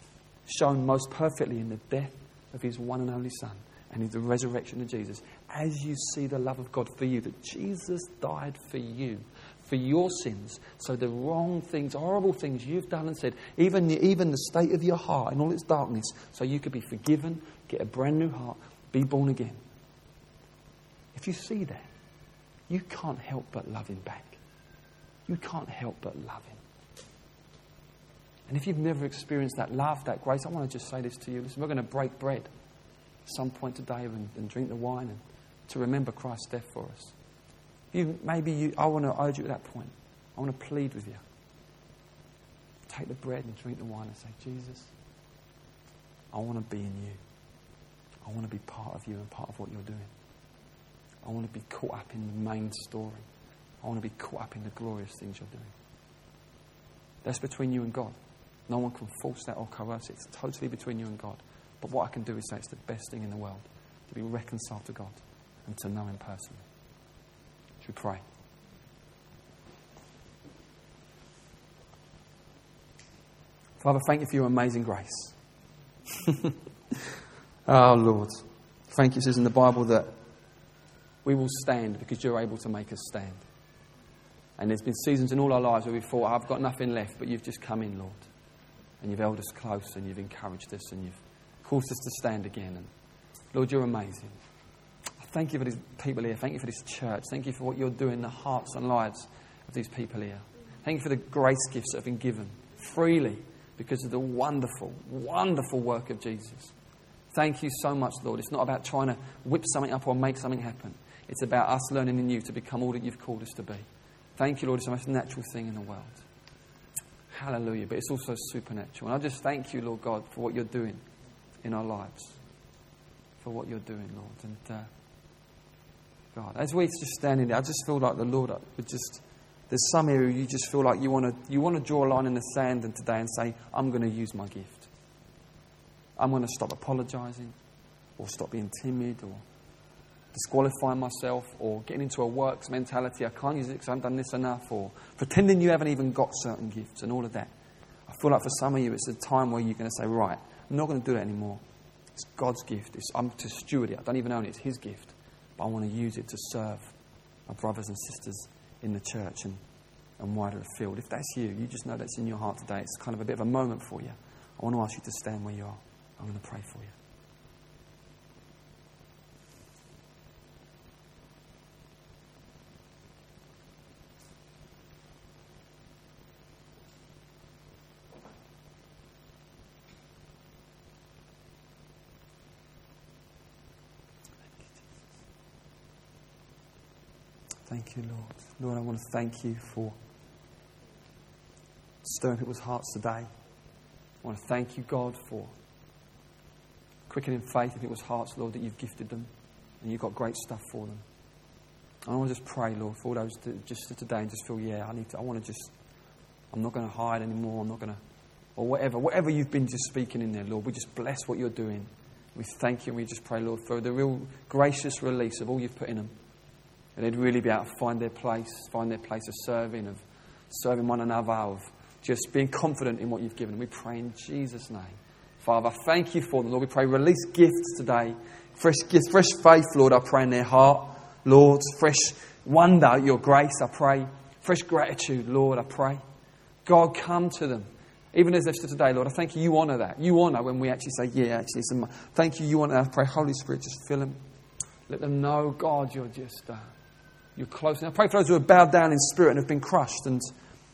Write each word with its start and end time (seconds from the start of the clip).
shown 0.60 0.86
most 0.86 1.10
perfectly 1.12 1.60
in 1.60 1.70
the 1.70 1.80
death 1.90 2.14
of 2.54 2.62
His 2.62 2.78
one 2.78 3.02
and 3.02 3.10
only 3.10 3.32
Son 3.40 3.52
and 3.92 4.04
in 4.04 4.10
the 4.10 4.20
resurrection 4.20 4.82
of 4.82 4.88
Jesus, 4.88 5.22
as 5.50 5.86
you 5.86 5.96
see 6.14 6.28
the 6.28 6.38
love 6.38 6.60
of 6.60 6.70
God 6.72 6.90
for 6.98 7.06
you, 7.06 7.22
that 7.22 7.42
Jesus 7.42 8.02
died 8.20 8.58
for 8.70 8.78
you, 8.78 9.20
for 9.66 9.76
your 9.76 10.10
sins. 10.24 10.60
So 10.78 10.96
the 10.96 11.10
wrong 11.10 11.62
things, 11.62 11.94
horrible 11.94 12.34
things 12.34 12.66
you've 12.66 12.90
done 12.90 13.08
and 13.08 13.18
said, 13.18 13.34
even 13.58 13.88
the, 13.88 14.04
even 14.04 14.32
the 14.32 14.38
state 14.38 14.72
of 14.74 14.84
your 14.84 14.98
heart 14.98 15.34
in 15.34 15.42
all 15.42 15.52
its 15.52 15.64
darkness, 15.64 16.06
so 16.32 16.44
you 16.44 16.60
could 16.60 16.72
be 16.72 16.82
forgiven, 16.82 17.42
get 17.68 17.82
a 17.82 17.86
brand 17.86 18.20
new 18.20 18.30
heart, 18.30 18.58
be 18.92 19.04
born 19.04 19.30
again. 19.30 19.56
If 21.16 21.28
you 21.28 21.34
see 21.34 21.64
that, 21.64 21.86
you 22.70 22.80
can't 22.82 23.20
help 23.20 23.46
but 23.52 23.72
love 23.72 23.88
him 23.88 24.02
back. 24.06 24.24
You 25.28 25.38
can't 25.38 25.70
help 25.70 25.98
but 26.02 26.16
love 26.16 26.46
him. 26.46 26.58
And 28.48 28.58
if 28.58 28.68
you've 28.68 28.78
never 28.78 29.06
experienced 29.06 29.58
that 29.58 29.74
love, 29.74 30.06
that 30.06 30.24
grace, 30.24 30.46
I 30.46 30.50
want 30.50 30.70
to 30.70 30.78
just 30.78 30.90
say 30.90 31.02
this 31.02 31.18
to 31.18 31.32
you. 31.32 31.42
Listen, 31.42 31.62
we're 31.62 31.68
going 31.68 31.78
to 31.78 31.84
break 31.84 32.20
bread 32.20 32.42
at 32.42 33.36
some 33.36 33.50
point 33.50 33.76
today 33.76 34.04
and, 34.06 34.30
and 34.38 34.48
drink 34.48 34.70
the 34.70 34.76
wine 34.76 35.08
and 35.08 35.20
to 35.70 35.80
remember 35.80 36.12
Christ's 36.12 36.46
death 36.48 36.66
for 36.72 36.88
us. 36.96 37.12
You, 37.96 38.20
maybe 38.26 38.52
you, 38.52 38.74
I 38.78 38.88
want 38.88 39.06
to 39.06 39.22
urge 39.22 39.38
you 39.38 39.46
at 39.46 39.52
that 39.52 39.64
point. 39.64 39.88
I 40.38 40.42
want 40.42 40.60
to 40.60 40.66
plead 40.66 40.94
with 40.94 41.08
you. 41.08 41.16
Take 42.90 43.08
the 43.08 43.14
bread 43.14 43.46
and 43.46 43.56
drink 43.56 43.78
the 43.78 43.86
wine 43.86 44.08
and 44.08 44.18
say, 44.18 44.28
Jesus, 44.44 44.84
I 46.34 46.40
want 46.40 46.58
to 46.58 46.76
be 46.76 46.82
in 46.82 46.94
you. 47.06 47.14
I 48.28 48.32
want 48.32 48.44
to 48.44 48.50
be 48.50 48.58
part 48.68 48.96
of 48.96 49.08
you 49.08 49.14
and 49.14 49.30
part 49.30 49.48
of 49.48 49.58
what 49.62 49.72
you're 49.72 49.82
doing. 49.84 49.98
I 51.26 51.30
want 51.30 51.48
to 51.48 51.54
be 51.58 51.64
caught 51.70 51.94
up 51.94 52.12
in 52.14 52.28
the 52.28 52.50
main 52.50 52.70
story. 52.74 53.24
I 53.82 53.88
want 53.88 53.98
to 53.98 54.10
be 54.10 54.14
caught 54.18 54.42
up 54.42 54.56
in 54.58 54.66
the 54.66 54.72
glorious 54.72 55.12
things 55.18 55.40
you're 55.40 55.48
doing. 55.50 55.72
That's 57.24 57.40
between 57.40 57.72
you 57.72 57.84
and 57.84 57.94
God. 57.94 58.14
No 58.68 58.78
one 58.80 58.92
can 58.92 59.08
force 59.22 59.46
that 59.46 59.56
or 59.56 59.68
coerce 59.68 60.10
it. 60.10 60.18
It's 60.18 60.28
totally 60.34 60.68
between 60.68 61.00
you 61.00 61.06
and 61.06 61.18
God. 61.18 61.38
But 61.80 61.92
what 61.92 62.10
I 62.10 62.12
can 62.12 62.24
do 62.24 62.36
is 62.36 62.44
say 62.50 62.58
it's 62.58 62.68
the 62.68 62.76
best 62.76 63.10
thing 63.10 63.24
in 63.24 63.30
the 63.30 63.38
world 63.38 63.62
to 64.10 64.16
be 64.16 64.22
reconciled 64.22 64.84
to 64.86 64.92
God 64.92 65.14
and 65.66 65.78
to 65.78 65.88
know 65.88 66.04
Him 66.04 66.18
personally. 66.18 66.60
We 67.88 67.94
pray? 67.94 68.20
Father, 73.80 74.00
thank 74.08 74.22
you 74.22 74.28
for 74.28 74.36
your 74.36 74.48
amazing 74.48 74.84
grace. 74.84 75.34
oh, 77.68 77.94
Lord. 77.94 78.30
Thank 78.90 79.16
you, 79.16 79.20
it 79.20 79.24
says 79.24 79.38
in 79.38 79.44
the 79.44 79.50
Bible 79.52 79.86
that 79.86 80.08
we 81.24 81.36
will 81.36 81.50
stand 81.62 82.00
because 82.00 82.24
you're 82.24 82.40
able 82.40 82.58
to 82.58 82.70
make 82.70 82.92
us 82.92 83.00
stand. 83.08 83.34
And 84.58 84.70
there's 84.70 84.82
been 84.82 84.96
seasons 84.96 85.32
in 85.32 85.40
all 85.40 85.52
our 85.54 85.62
lives 85.62 85.86
where 85.86 85.94
we 85.94 86.02
thought, 86.02 86.32
I've 86.32 86.48
got 86.48 86.62
nothing 86.62 86.94
left, 86.94 87.20
but 87.20 87.28
you've 87.28 87.44
just 87.44 87.62
come 87.62 87.82
in, 87.82 88.00
Lord. 88.00 88.12
And 89.02 89.12
you've 89.12 89.20
held 89.20 89.38
us 89.38 89.52
close 89.54 89.96
and 89.96 90.08
you've 90.08 90.18
encouraged 90.18 90.74
us 90.74 90.92
and 90.92 91.04
you've 91.04 91.20
caused 91.64 91.92
us 91.92 91.98
to 92.06 92.12
stand 92.20 92.46
again. 92.46 92.78
And 92.78 92.86
Lord, 93.54 93.72
you're 93.72 93.84
amazing. 93.84 94.32
Thank 95.36 95.52
you 95.52 95.60
for 95.60 95.66
these 95.66 95.78
people 96.02 96.24
here. 96.24 96.38
Thank 96.38 96.54
you 96.54 96.60
for 96.60 96.66
this 96.66 96.82
church. 96.84 97.26
Thank 97.30 97.46
you 97.46 97.52
for 97.52 97.66
what 97.66 97.78
you're 97.78 97.90
doing 97.90 98.14
in 98.14 98.22
the 98.22 98.30
hearts 98.30 98.74
and 98.76 98.88
lives 98.88 99.28
of 99.68 99.74
these 99.74 99.90
people 99.90 100.22
here. 100.22 100.40
Thank 100.86 101.00
you 101.00 101.04
for 101.04 101.10
the 101.10 101.18
grace 101.18 101.58
gifts 101.74 101.92
that 101.92 101.98
have 101.98 102.06
been 102.06 102.16
given 102.16 102.50
freely 102.94 103.36
because 103.76 104.06
of 104.06 104.12
the 104.12 104.20
wonderful, 104.20 104.94
wonderful 105.10 105.82
work 105.82 106.10
of 106.10 106.22
Jesus. 106.22 106.72
Thank 107.36 107.62
you 107.64 107.70
so 107.82 107.94
much, 107.94 108.14
Lord. 108.24 108.40
It's 108.40 108.50
not 108.54 108.62
about 108.62 108.86
trying 108.86 109.08
to 109.08 109.18
whip 109.44 109.66
something 109.74 109.92
up 109.92 110.08
or 110.08 110.16
make 110.16 110.38
something 110.38 110.62
happen. 110.62 110.94
It's 111.28 111.42
about 111.42 111.68
us 111.68 111.92
learning 111.92 112.18
in 112.18 112.30
you 112.30 112.40
to 112.40 112.54
become 112.54 112.82
all 112.82 112.94
that 112.94 113.04
you've 113.04 113.20
called 113.20 113.42
us 113.42 113.52
to 113.58 113.64
be. 113.64 113.76
Thank 114.38 114.62
you, 114.62 114.70
Lord. 114.70 114.80
It's 114.80 114.86
the 114.86 114.92
most 114.92 115.10
natural 115.10 115.44
thing 115.52 115.68
in 115.68 115.76
the 115.76 115.82
world. 115.82 116.02
Hallelujah. 117.38 117.88
But 117.88 117.98
it's 117.98 118.10
also 118.10 118.36
supernatural. 118.54 119.12
And 119.12 119.22
I 119.22 119.22
just 119.22 119.44
thank 119.44 119.74
you, 119.74 119.82
Lord 119.82 120.02
God, 120.02 120.24
for 120.30 120.40
what 120.40 120.56
you're 120.56 120.64
doing 120.64 120.98
in 121.66 121.74
our 121.74 121.84
lives. 121.84 122.32
For 123.44 123.50
what 123.50 123.68
you're 123.68 123.80
doing, 123.80 124.10
Lord. 124.16 124.32
And 124.44 124.58
uh, 124.70 124.84
God, 126.36 126.58
as 126.58 126.74
we're 126.74 126.88
just 126.88 127.14
standing 127.18 127.48
there, 127.48 127.58
I 127.58 127.62
just 127.62 127.86
feel 127.86 127.98
like 127.98 128.18
the 128.18 128.26
Lord 128.26 128.50
would 128.50 128.88
just. 128.88 129.22
There's 129.68 129.90
some 129.92 130.10
area 130.10 130.32
you 130.32 130.46
just 130.46 130.70
feel 130.70 130.84
like 130.84 131.02
you 131.02 131.10
want 131.10 131.26
to 131.26 131.52
you 131.52 131.60
want 131.60 131.76
to 131.76 131.82
draw 131.82 132.06
a 132.06 132.08
line 132.08 132.28
in 132.28 132.36
the 132.36 132.42
sand 132.54 132.84
and 132.84 132.96
today 132.96 133.20
and 133.20 133.30
say, 133.36 133.56
I'm 133.74 133.90
going 133.90 134.04
to 134.04 134.10
use 134.10 134.36
my 134.36 134.48
gift. 134.48 134.88
I'm 136.20 136.30
going 136.30 136.44
to 136.44 136.48
stop 136.48 136.72
apologizing 136.72 137.52
or 138.18 138.28
stop 138.28 138.52
being 138.52 138.70
timid 138.82 139.24
or 139.24 139.36
disqualifying 140.34 141.00
myself 141.00 141.46
or 141.60 141.82
getting 141.82 142.04
into 142.04 142.22
a 142.22 142.28
works 142.28 142.70
mentality. 142.70 143.26
I 143.26 143.30
can't 143.30 143.58
use 143.58 143.70
it 143.70 143.74
because 143.74 143.88
I 143.88 143.92
haven't 143.92 144.04
done 144.04 144.16
this 144.18 144.34
enough 144.34 144.72
or 144.72 144.92
pretending 145.18 145.62
you 145.62 145.70
haven't 145.70 145.88
even 145.88 146.12
got 146.12 146.30
certain 146.34 146.70
gifts 146.70 147.02
and 147.02 147.12
all 147.12 147.26
of 147.26 147.34
that. 147.34 147.48
I 148.08 148.14
feel 148.22 148.32
like 148.32 148.44
for 148.44 148.50
some 148.60 148.76
of 148.76 148.82
you, 148.82 148.94
it's 148.94 149.08
a 149.08 149.14
time 149.14 149.52
where 149.52 149.62
you're 149.62 149.74
going 149.74 149.90
to 149.90 149.96
say, 149.98 150.06
right, 150.06 150.38
I'm 150.70 150.78
not 150.78 150.88
going 150.88 151.02
to 151.02 151.06
do 151.06 151.14
that 151.14 151.22
anymore. 151.22 151.60
It's 152.14 152.24
God's 152.38 152.64
gift. 152.64 152.96
It's, 152.96 153.10
I'm 153.16 153.32
to 153.32 153.50
steward 153.50 153.92
it. 153.92 154.00
I 154.00 154.04
don't 154.04 154.18
even 154.18 154.32
own 154.32 154.46
it. 154.46 154.50
It's 154.50 154.58
His 154.60 154.78
gift. 154.78 155.15
But 155.58 155.66
I 155.66 155.68
want 155.68 155.90
to 155.90 155.96
use 155.96 156.18
it 156.18 156.28
to 156.28 156.38
serve 156.52 156.80
my 157.48 157.54
brothers 157.56 157.88
and 157.88 157.98
sisters 158.10 158.48
in 158.82 158.94
the 158.94 159.00
church 159.00 159.46
and, 159.46 159.58
and 160.20 160.36
wider 160.36 160.60
afield. 160.60 160.98
If 160.98 161.10
that's 161.10 161.36
you, 161.36 161.56
you 161.60 161.68
just 161.68 161.86
know 161.86 161.98
that's 161.98 162.18
in 162.18 162.28
your 162.28 162.38
heart 162.38 162.58
today. 162.58 162.80
It's 162.80 162.98
kind 162.98 163.16
of 163.16 163.22
a 163.22 163.26
bit 163.26 163.34
of 163.34 163.42
a 163.42 163.46
moment 163.46 163.84
for 163.84 164.02
you. 164.02 164.12
I 164.60 164.66
want 164.66 164.76
to 164.76 164.82
ask 164.82 164.94
you 164.94 165.04
to 165.04 165.12
stand 165.12 165.44
where 165.44 165.54
you 165.54 165.66
are. 165.66 165.78
I'm 166.20 166.28
going 166.28 166.40
to 166.40 166.48
pray 166.48 166.62
for 166.62 166.80
you. 166.80 166.90
Thank 187.86 187.98
you, 187.98 188.14
Lord. 188.14 188.34
Lord, 188.60 188.78
I 188.78 188.82
want 188.82 188.98
to 188.98 189.06
thank 189.12 189.44
you 189.44 189.56
for 189.56 189.94
stirring 192.02 192.38
people's 192.38 192.60
hearts 192.60 192.92
today. 192.94 193.10
I 193.10 193.28
want 194.24 194.38
to 194.40 194.44
thank 194.48 194.78
you, 194.78 194.84
God, 194.84 195.16
for 195.30 195.48
quickening 197.10 197.42
faith 197.42 197.74
in 197.76 197.80
people's 197.80 198.02
hearts, 198.02 198.34
Lord, 198.38 198.54
that 198.54 198.62
you've 198.62 198.78
gifted 198.78 199.10
them 199.10 199.26
and 199.82 199.92
you've 199.92 200.02
got 200.02 200.16
great 200.16 200.36
stuff 200.36 200.62
for 200.72 200.88
them. 200.88 200.98
I 202.08 202.16
want 202.16 202.30
to 202.30 202.36
just 202.36 202.46
pray, 202.46 202.74
Lord, 202.76 202.98
for 202.98 203.10
all 203.10 203.16
those 203.16 203.34
that 203.44 203.66
just 203.66 203.96
today 203.98 204.18
and 204.18 204.30
just 204.30 204.48
feel, 204.48 204.60
yeah, 204.60 204.88
I 204.88 204.94
need 204.94 205.10
to, 205.10 205.20
I 205.20 205.22
want 205.22 205.44
to 205.44 205.46
just, 205.46 205.70
I'm 206.54 206.64
not 206.64 206.74
going 206.74 206.88
to 206.88 206.94
hide 206.94 207.22
anymore. 207.22 207.62
I'm 207.62 207.70
not 207.70 207.80
going 207.80 207.94
to, 207.94 208.00
or 208.56 208.66
whatever, 208.66 208.98
whatever 208.98 209.30
you've 209.30 209.52
been 209.52 209.68
just 209.68 209.84
speaking 209.86 210.22
in 210.22 210.32
there, 210.32 210.44
Lord. 210.44 210.66
We 210.66 210.72
just 210.72 210.94
bless 210.96 211.28
what 211.28 211.38
you're 211.38 211.50
doing. 211.50 211.86
We 212.36 212.46
thank 212.60 212.88
you 212.88 212.92
and 212.92 212.98
we 212.98 213.06
just 213.06 213.24
pray, 213.24 213.42
Lord, 213.42 213.60
for 213.68 213.80
the 213.80 213.92
real 213.92 214.22
gracious 214.50 215.04
release 215.04 215.40
of 215.40 215.50
all 215.50 215.60
you've 215.60 215.76
put 215.76 215.90
in 215.90 215.98
them 215.98 216.10
and 216.96 217.06
they'd 217.06 217.16
really 217.16 217.42
be 217.42 217.50
able 217.50 217.66
to 217.66 217.72
find 217.80 218.00
their 218.00 218.10
place, 218.10 218.52
find 218.72 218.90
their 218.90 218.98
place 218.98 219.28
of 219.28 219.34
serving, 219.44 219.88
of 219.88 219.98
serving 220.50 220.88
one 220.88 221.02
another, 221.02 221.34
of 221.34 221.62
just 222.02 222.30
being 222.32 222.48
confident 222.48 223.00
in 223.00 223.10
what 223.10 223.22
you've 223.22 223.36
given. 223.36 223.58
We 223.58 223.66
pray 223.66 224.00
in 224.00 224.14
Jesus' 224.16 224.70
name. 224.70 224.82
Father, 225.40 225.72
thank 225.86 226.16
you 226.16 226.22
for 226.22 226.42
them, 226.42 226.52
Lord. 226.52 226.62
We 226.62 226.68
pray 226.68 226.86
release 226.86 227.26
gifts 227.34 227.78
today. 227.78 228.16
Fresh 228.56 228.76
gifts, 228.90 229.10
fresh 229.10 229.32
faith, 229.44 229.66
Lord, 229.76 229.94
I 229.94 230.00
pray 230.00 230.24
in 230.24 230.30
their 230.30 230.44
heart. 230.44 230.88
Lord, 231.26 231.62
fresh 231.80 231.98
wonder, 232.46 232.98
your 232.98 233.20
grace, 233.20 233.62
I 233.62 233.68
pray. 233.68 234.08
Fresh 234.42 234.62
gratitude, 234.64 235.28
Lord, 235.28 235.60
I 235.60 235.64
pray. 235.64 236.00
God, 236.66 236.96
come 236.96 237.30
to 237.32 237.48
them. 237.48 237.66
Even 238.14 238.34
as 238.34 238.46
they've 238.46 238.56
stood 238.56 238.70
today, 238.70 238.94
Lord, 238.94 239.08
I 239.08 239.12
thank 239.12 239.36
you, 239.36 239.42
you 239.42 239.58
honour 239.60 239.80
that. 239.80 240.00
You 240.00 240.22
honour 240.22 240.42
when 240.42 240.60
we 240.60 240.70
actually 240.70 240.94
say, 240.98 241.06
yeah, 241.14 241.40
actually, 241.40 241.64
thank 242.14 242.40
you, 242.40 242.46
you 242.46 242.62
honour. 242.64 242.78
I 242.78 242.88
pray, 242.88 243.06
Holy 243.06 243.34
Spirit, 243.34 243.62
just 243.62 243.86
fill 243.88 244.00
them. 244.00 244.16
Let 244.88 245.02
them 245.02 245.20
know, 245.20 245.54
God, 245.58 245.94
you're 245.94 246.08
just... 246.08 246.44
Uh, 246.50 246.56
you're 247.38 247.48
close. 247.48 247.84
I 247.84 247.90
pray 247.90 248.08
for 248.08 248.20
those 248.20 248.28
who 248.28 248.34
have 248.34 248.48
bowed 248.48 248.72
down 248.72 248.92
in 248.92 249.00
spirit 249.00 249.32
and 249.32 249.40
have 249.40 249.48
been 249.48 249.60
crushed 249.60 250.06
and, 250.06 250.22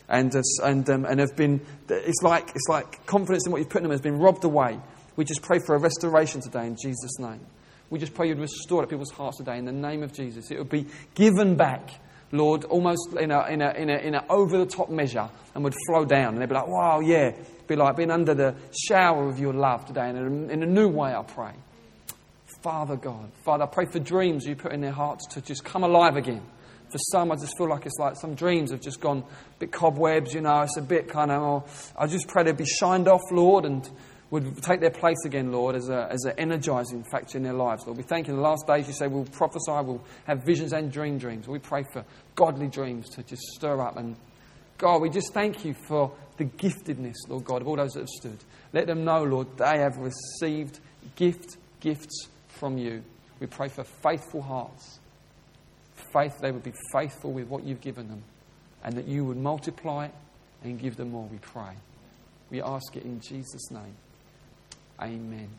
and, 0.07 0.35
uh, 0.35 0.41
and, 0.63 0.89
um, 0.89 1.05
and 1.05 1.19
have 1.19 1.35
been, 1.35 1.61
it's 1.89 2.21
like, 2.21 2.49
it's 2.49 2.67
like 2.69 3.05
confidence 3.05 3.45
in 3.45 3.51
what 3.51 3.59
you've 3.59 3.69
put 3.69 3.79
in 3.79 3.83
them 3.83 3.91
has 3.91 4.01
been 4.01 4.19
robbed 4.19 4.43
away. 4.43 4.79
We 5.15 5.25
just 5.25 5.41
pray 5.41 5.59
for 5.59 5.75
a 5.75 5.79
restoration 5.79 6.41
today 6.41 6.67
in 6.67 6.77
Jesus' 6.81 7.19
name. 7.19 7.41
We 7.89 7.99
just 7.99 8.13
pray 8.13 8.29
you'd 8.29 8.39
restore 8.39 8.83
it 8.83 8.89
people's 8.89 9.11
hearts 9.11 9.37
today 9.37 9.57
in 9.57 9.65
the 9.65 9.71
name 9.71 10.03
of 10.03 10.13
Jesus. 10.13 10.49
It 10.51 10.57
would 10.57 10.69
be 10.69 10.87
given 11.15 11.55
back 11.57 11.91
Lord, 12.31 12.63
almost 12.65 13.13
in 13.19 13.31
a, 13.31 13.45
in 13.47 13.61
a, 13.61 13.71
in 13.71 13.89
a, 13.89 13.97
in 13.97 14.15
a 14.15 14.25
over 14.29 14.57
the 14.57 14.65
top 14.65 14.89
measure 14.89 15.29
and 15.53 15.63
would 15.63 15.75
flow 15.87 16.05
down. 16.05 16.33
And 16.33 16.41
they'd 16.41 16.49
be 16.49 16.55
like, 16.55 16.67
wow, 16.67 16.99
yeah. 16.99 17.31
Be 17.67 17.75
like 17.75 17.97
being 17.97 18.11
under 18.11 18.33
the 18.33 18.55
shower 18.87 19.27
of 19.27 19.39
your 19.39 19.53
love 19.53 19.85
today. 19.85 20.09
In 20.09 20.63
a 20.63 20.65
new 20.65 20.89
way, 20.89 21.13
I 21.13 21.23
pray. 21.23 21.53
Father 22.61 22.95
God, 22.95 23.31
Father, 23.43 23.63
I 23.63 23.67
pray 23.67 23.85
for 23.85 23.97
dreams 23.97 24.45
you 24.45 24.55
put 24.55 24.71
in 24.71 24.81
their 24.81 24.91
hearts 24.91 25.25
to 25.33 25.41
just 25.41 25.63
come 25.65 25.83
alive 25.83 26.15
again. 26.15 26.43
For 26.91 26.97
some, 26.97 27.31
I 27.31 27.35
just 27.35 27.57
feel 27.57 27.67
like 27.67 27.85
it's 27.87 27.97
like 27.97 28.15
some 28.17 28.35
dreams 28.35 28.69
have 28.69 28.81
just 28.81 28.99
gone 28.99 29.19
a 29.19 29.59
bit 29.59 29.71
cobwebs, 29.71 30.33
you 30.33 30.41
know, 30.41 30.61
it's 30.61 30.77
a 30.77 30.81
bit 30.81 31.07
kind 31.07 31.31
of, 31.31 31.41
oh, 31.41 31.65
I 31.97 32.05
just 32.05 32.27
pray 32.27 32.43
they'd 32.43 32.57
be 32.57 32.65
shined 32.65 33.07
off, 33.07 33.21
Lord, 33.31 33.65
and 33.65 33.89
would 34.29 34.61
take 34.61 34.79
their 34.79 34.91
place 34.91 35.17
again, 35.25 35.51
Lord, 35.51 35.75
as, 35.75 35.89
a, 35.89 36.07
as 36.11 36.23
an 36.25 36.33
energizing 36.37 37.03
factor 37.03 37.37
in 37.37 37.43
their 37.43 37.53
lives, 37.53 37.85
Lord. 37.87 37.97
We 37.97 38.03
thank 38.03 38.27
you 38.27 38.33
in 38.33 38.37
the 38.37 38.43
last 38.43 38.67
days 38.67 38.87
you 38.87 38.93
say 38.93 39.07
we'll 39.07 39.25
prophesy, 39.25 39.71
we'll 39.71 40.03
have 40.25 40.43
visions 40.43 40.71
and 40.71 40.91
dream 40.91 41.17
dreams. 41.17 41.47
We 41.47 41.59
pray 41.59 41.83
for 41.91 42.05
godly 42.35 42.67
dreams 42.67 43.09
to 43.11 43.23
just 43.23 43.41
stir 43.55 43.81
up. 43.81 43.97
And 43.97 44.15
God, 44.77 45.01
we 45.01 45.09
just 45.09 45.33
thank 45.33 45.65
you 45.65 45.73
for 45.87 46.13
the 46.37 46.45
giftedness, 46.45 47.15
Lord 47.27 47.43
God, 47.43 47.61
of 47.61 47.67
all 47.67 47.77
those 47.77 47.93
that 47.93 48.01
have 48.01 48.09
stood. 48.09 48.37
Let 48.71 48.85
them 48.85 49.03
know, 49.03 49.23
Lord, 49.23 49.57
they 49.57 49.79
have 49.79 49.97
received 49.97 50.79
gift, 51.15 51.57
gifts 51.79 52.27
from 52.61 52.77
you. 52.77 53.03
We 53.39 53.47
pray 53.47 53.69
for 53.69 53.83
faithful 53.83 54.43
hearts. 54.43 54.99
Faith, 56.13 56.37
they 56.39 56.51
would 56.51 56.63
be 56.63 56.73
faithful 56.93 57.31
with 57.31 57.47
what 57.47 57.63
you've 57.63 57.81
given 57.81 58.07
them, 58.07 58.23
and 58.83 58.95
that 58.95 59.07
you 59.07 59.25
would 59.25 59.37
multiply 59.37 60.09
and 60.63 60.79
give 60.79 60.95
them 60.95 61.09
more, 61.09 61.27
we 61.31 61.39
pray. 61.39 61.73
We 62.51 62.61
ask 62.61 62.95
it 62.95 63.03
in 63.03 63.19
Jesus' 63.19 63.71
name. 63.71 63.95
Amen. 65.01 65.49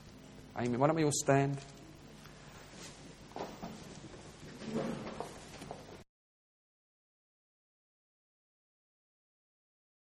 Amen. 0.57 0.79
Why 0.79 0.87
don't 0.87 0.95
we 0.95 1.05
all 1.05 1.11
stand? 1.13 1.59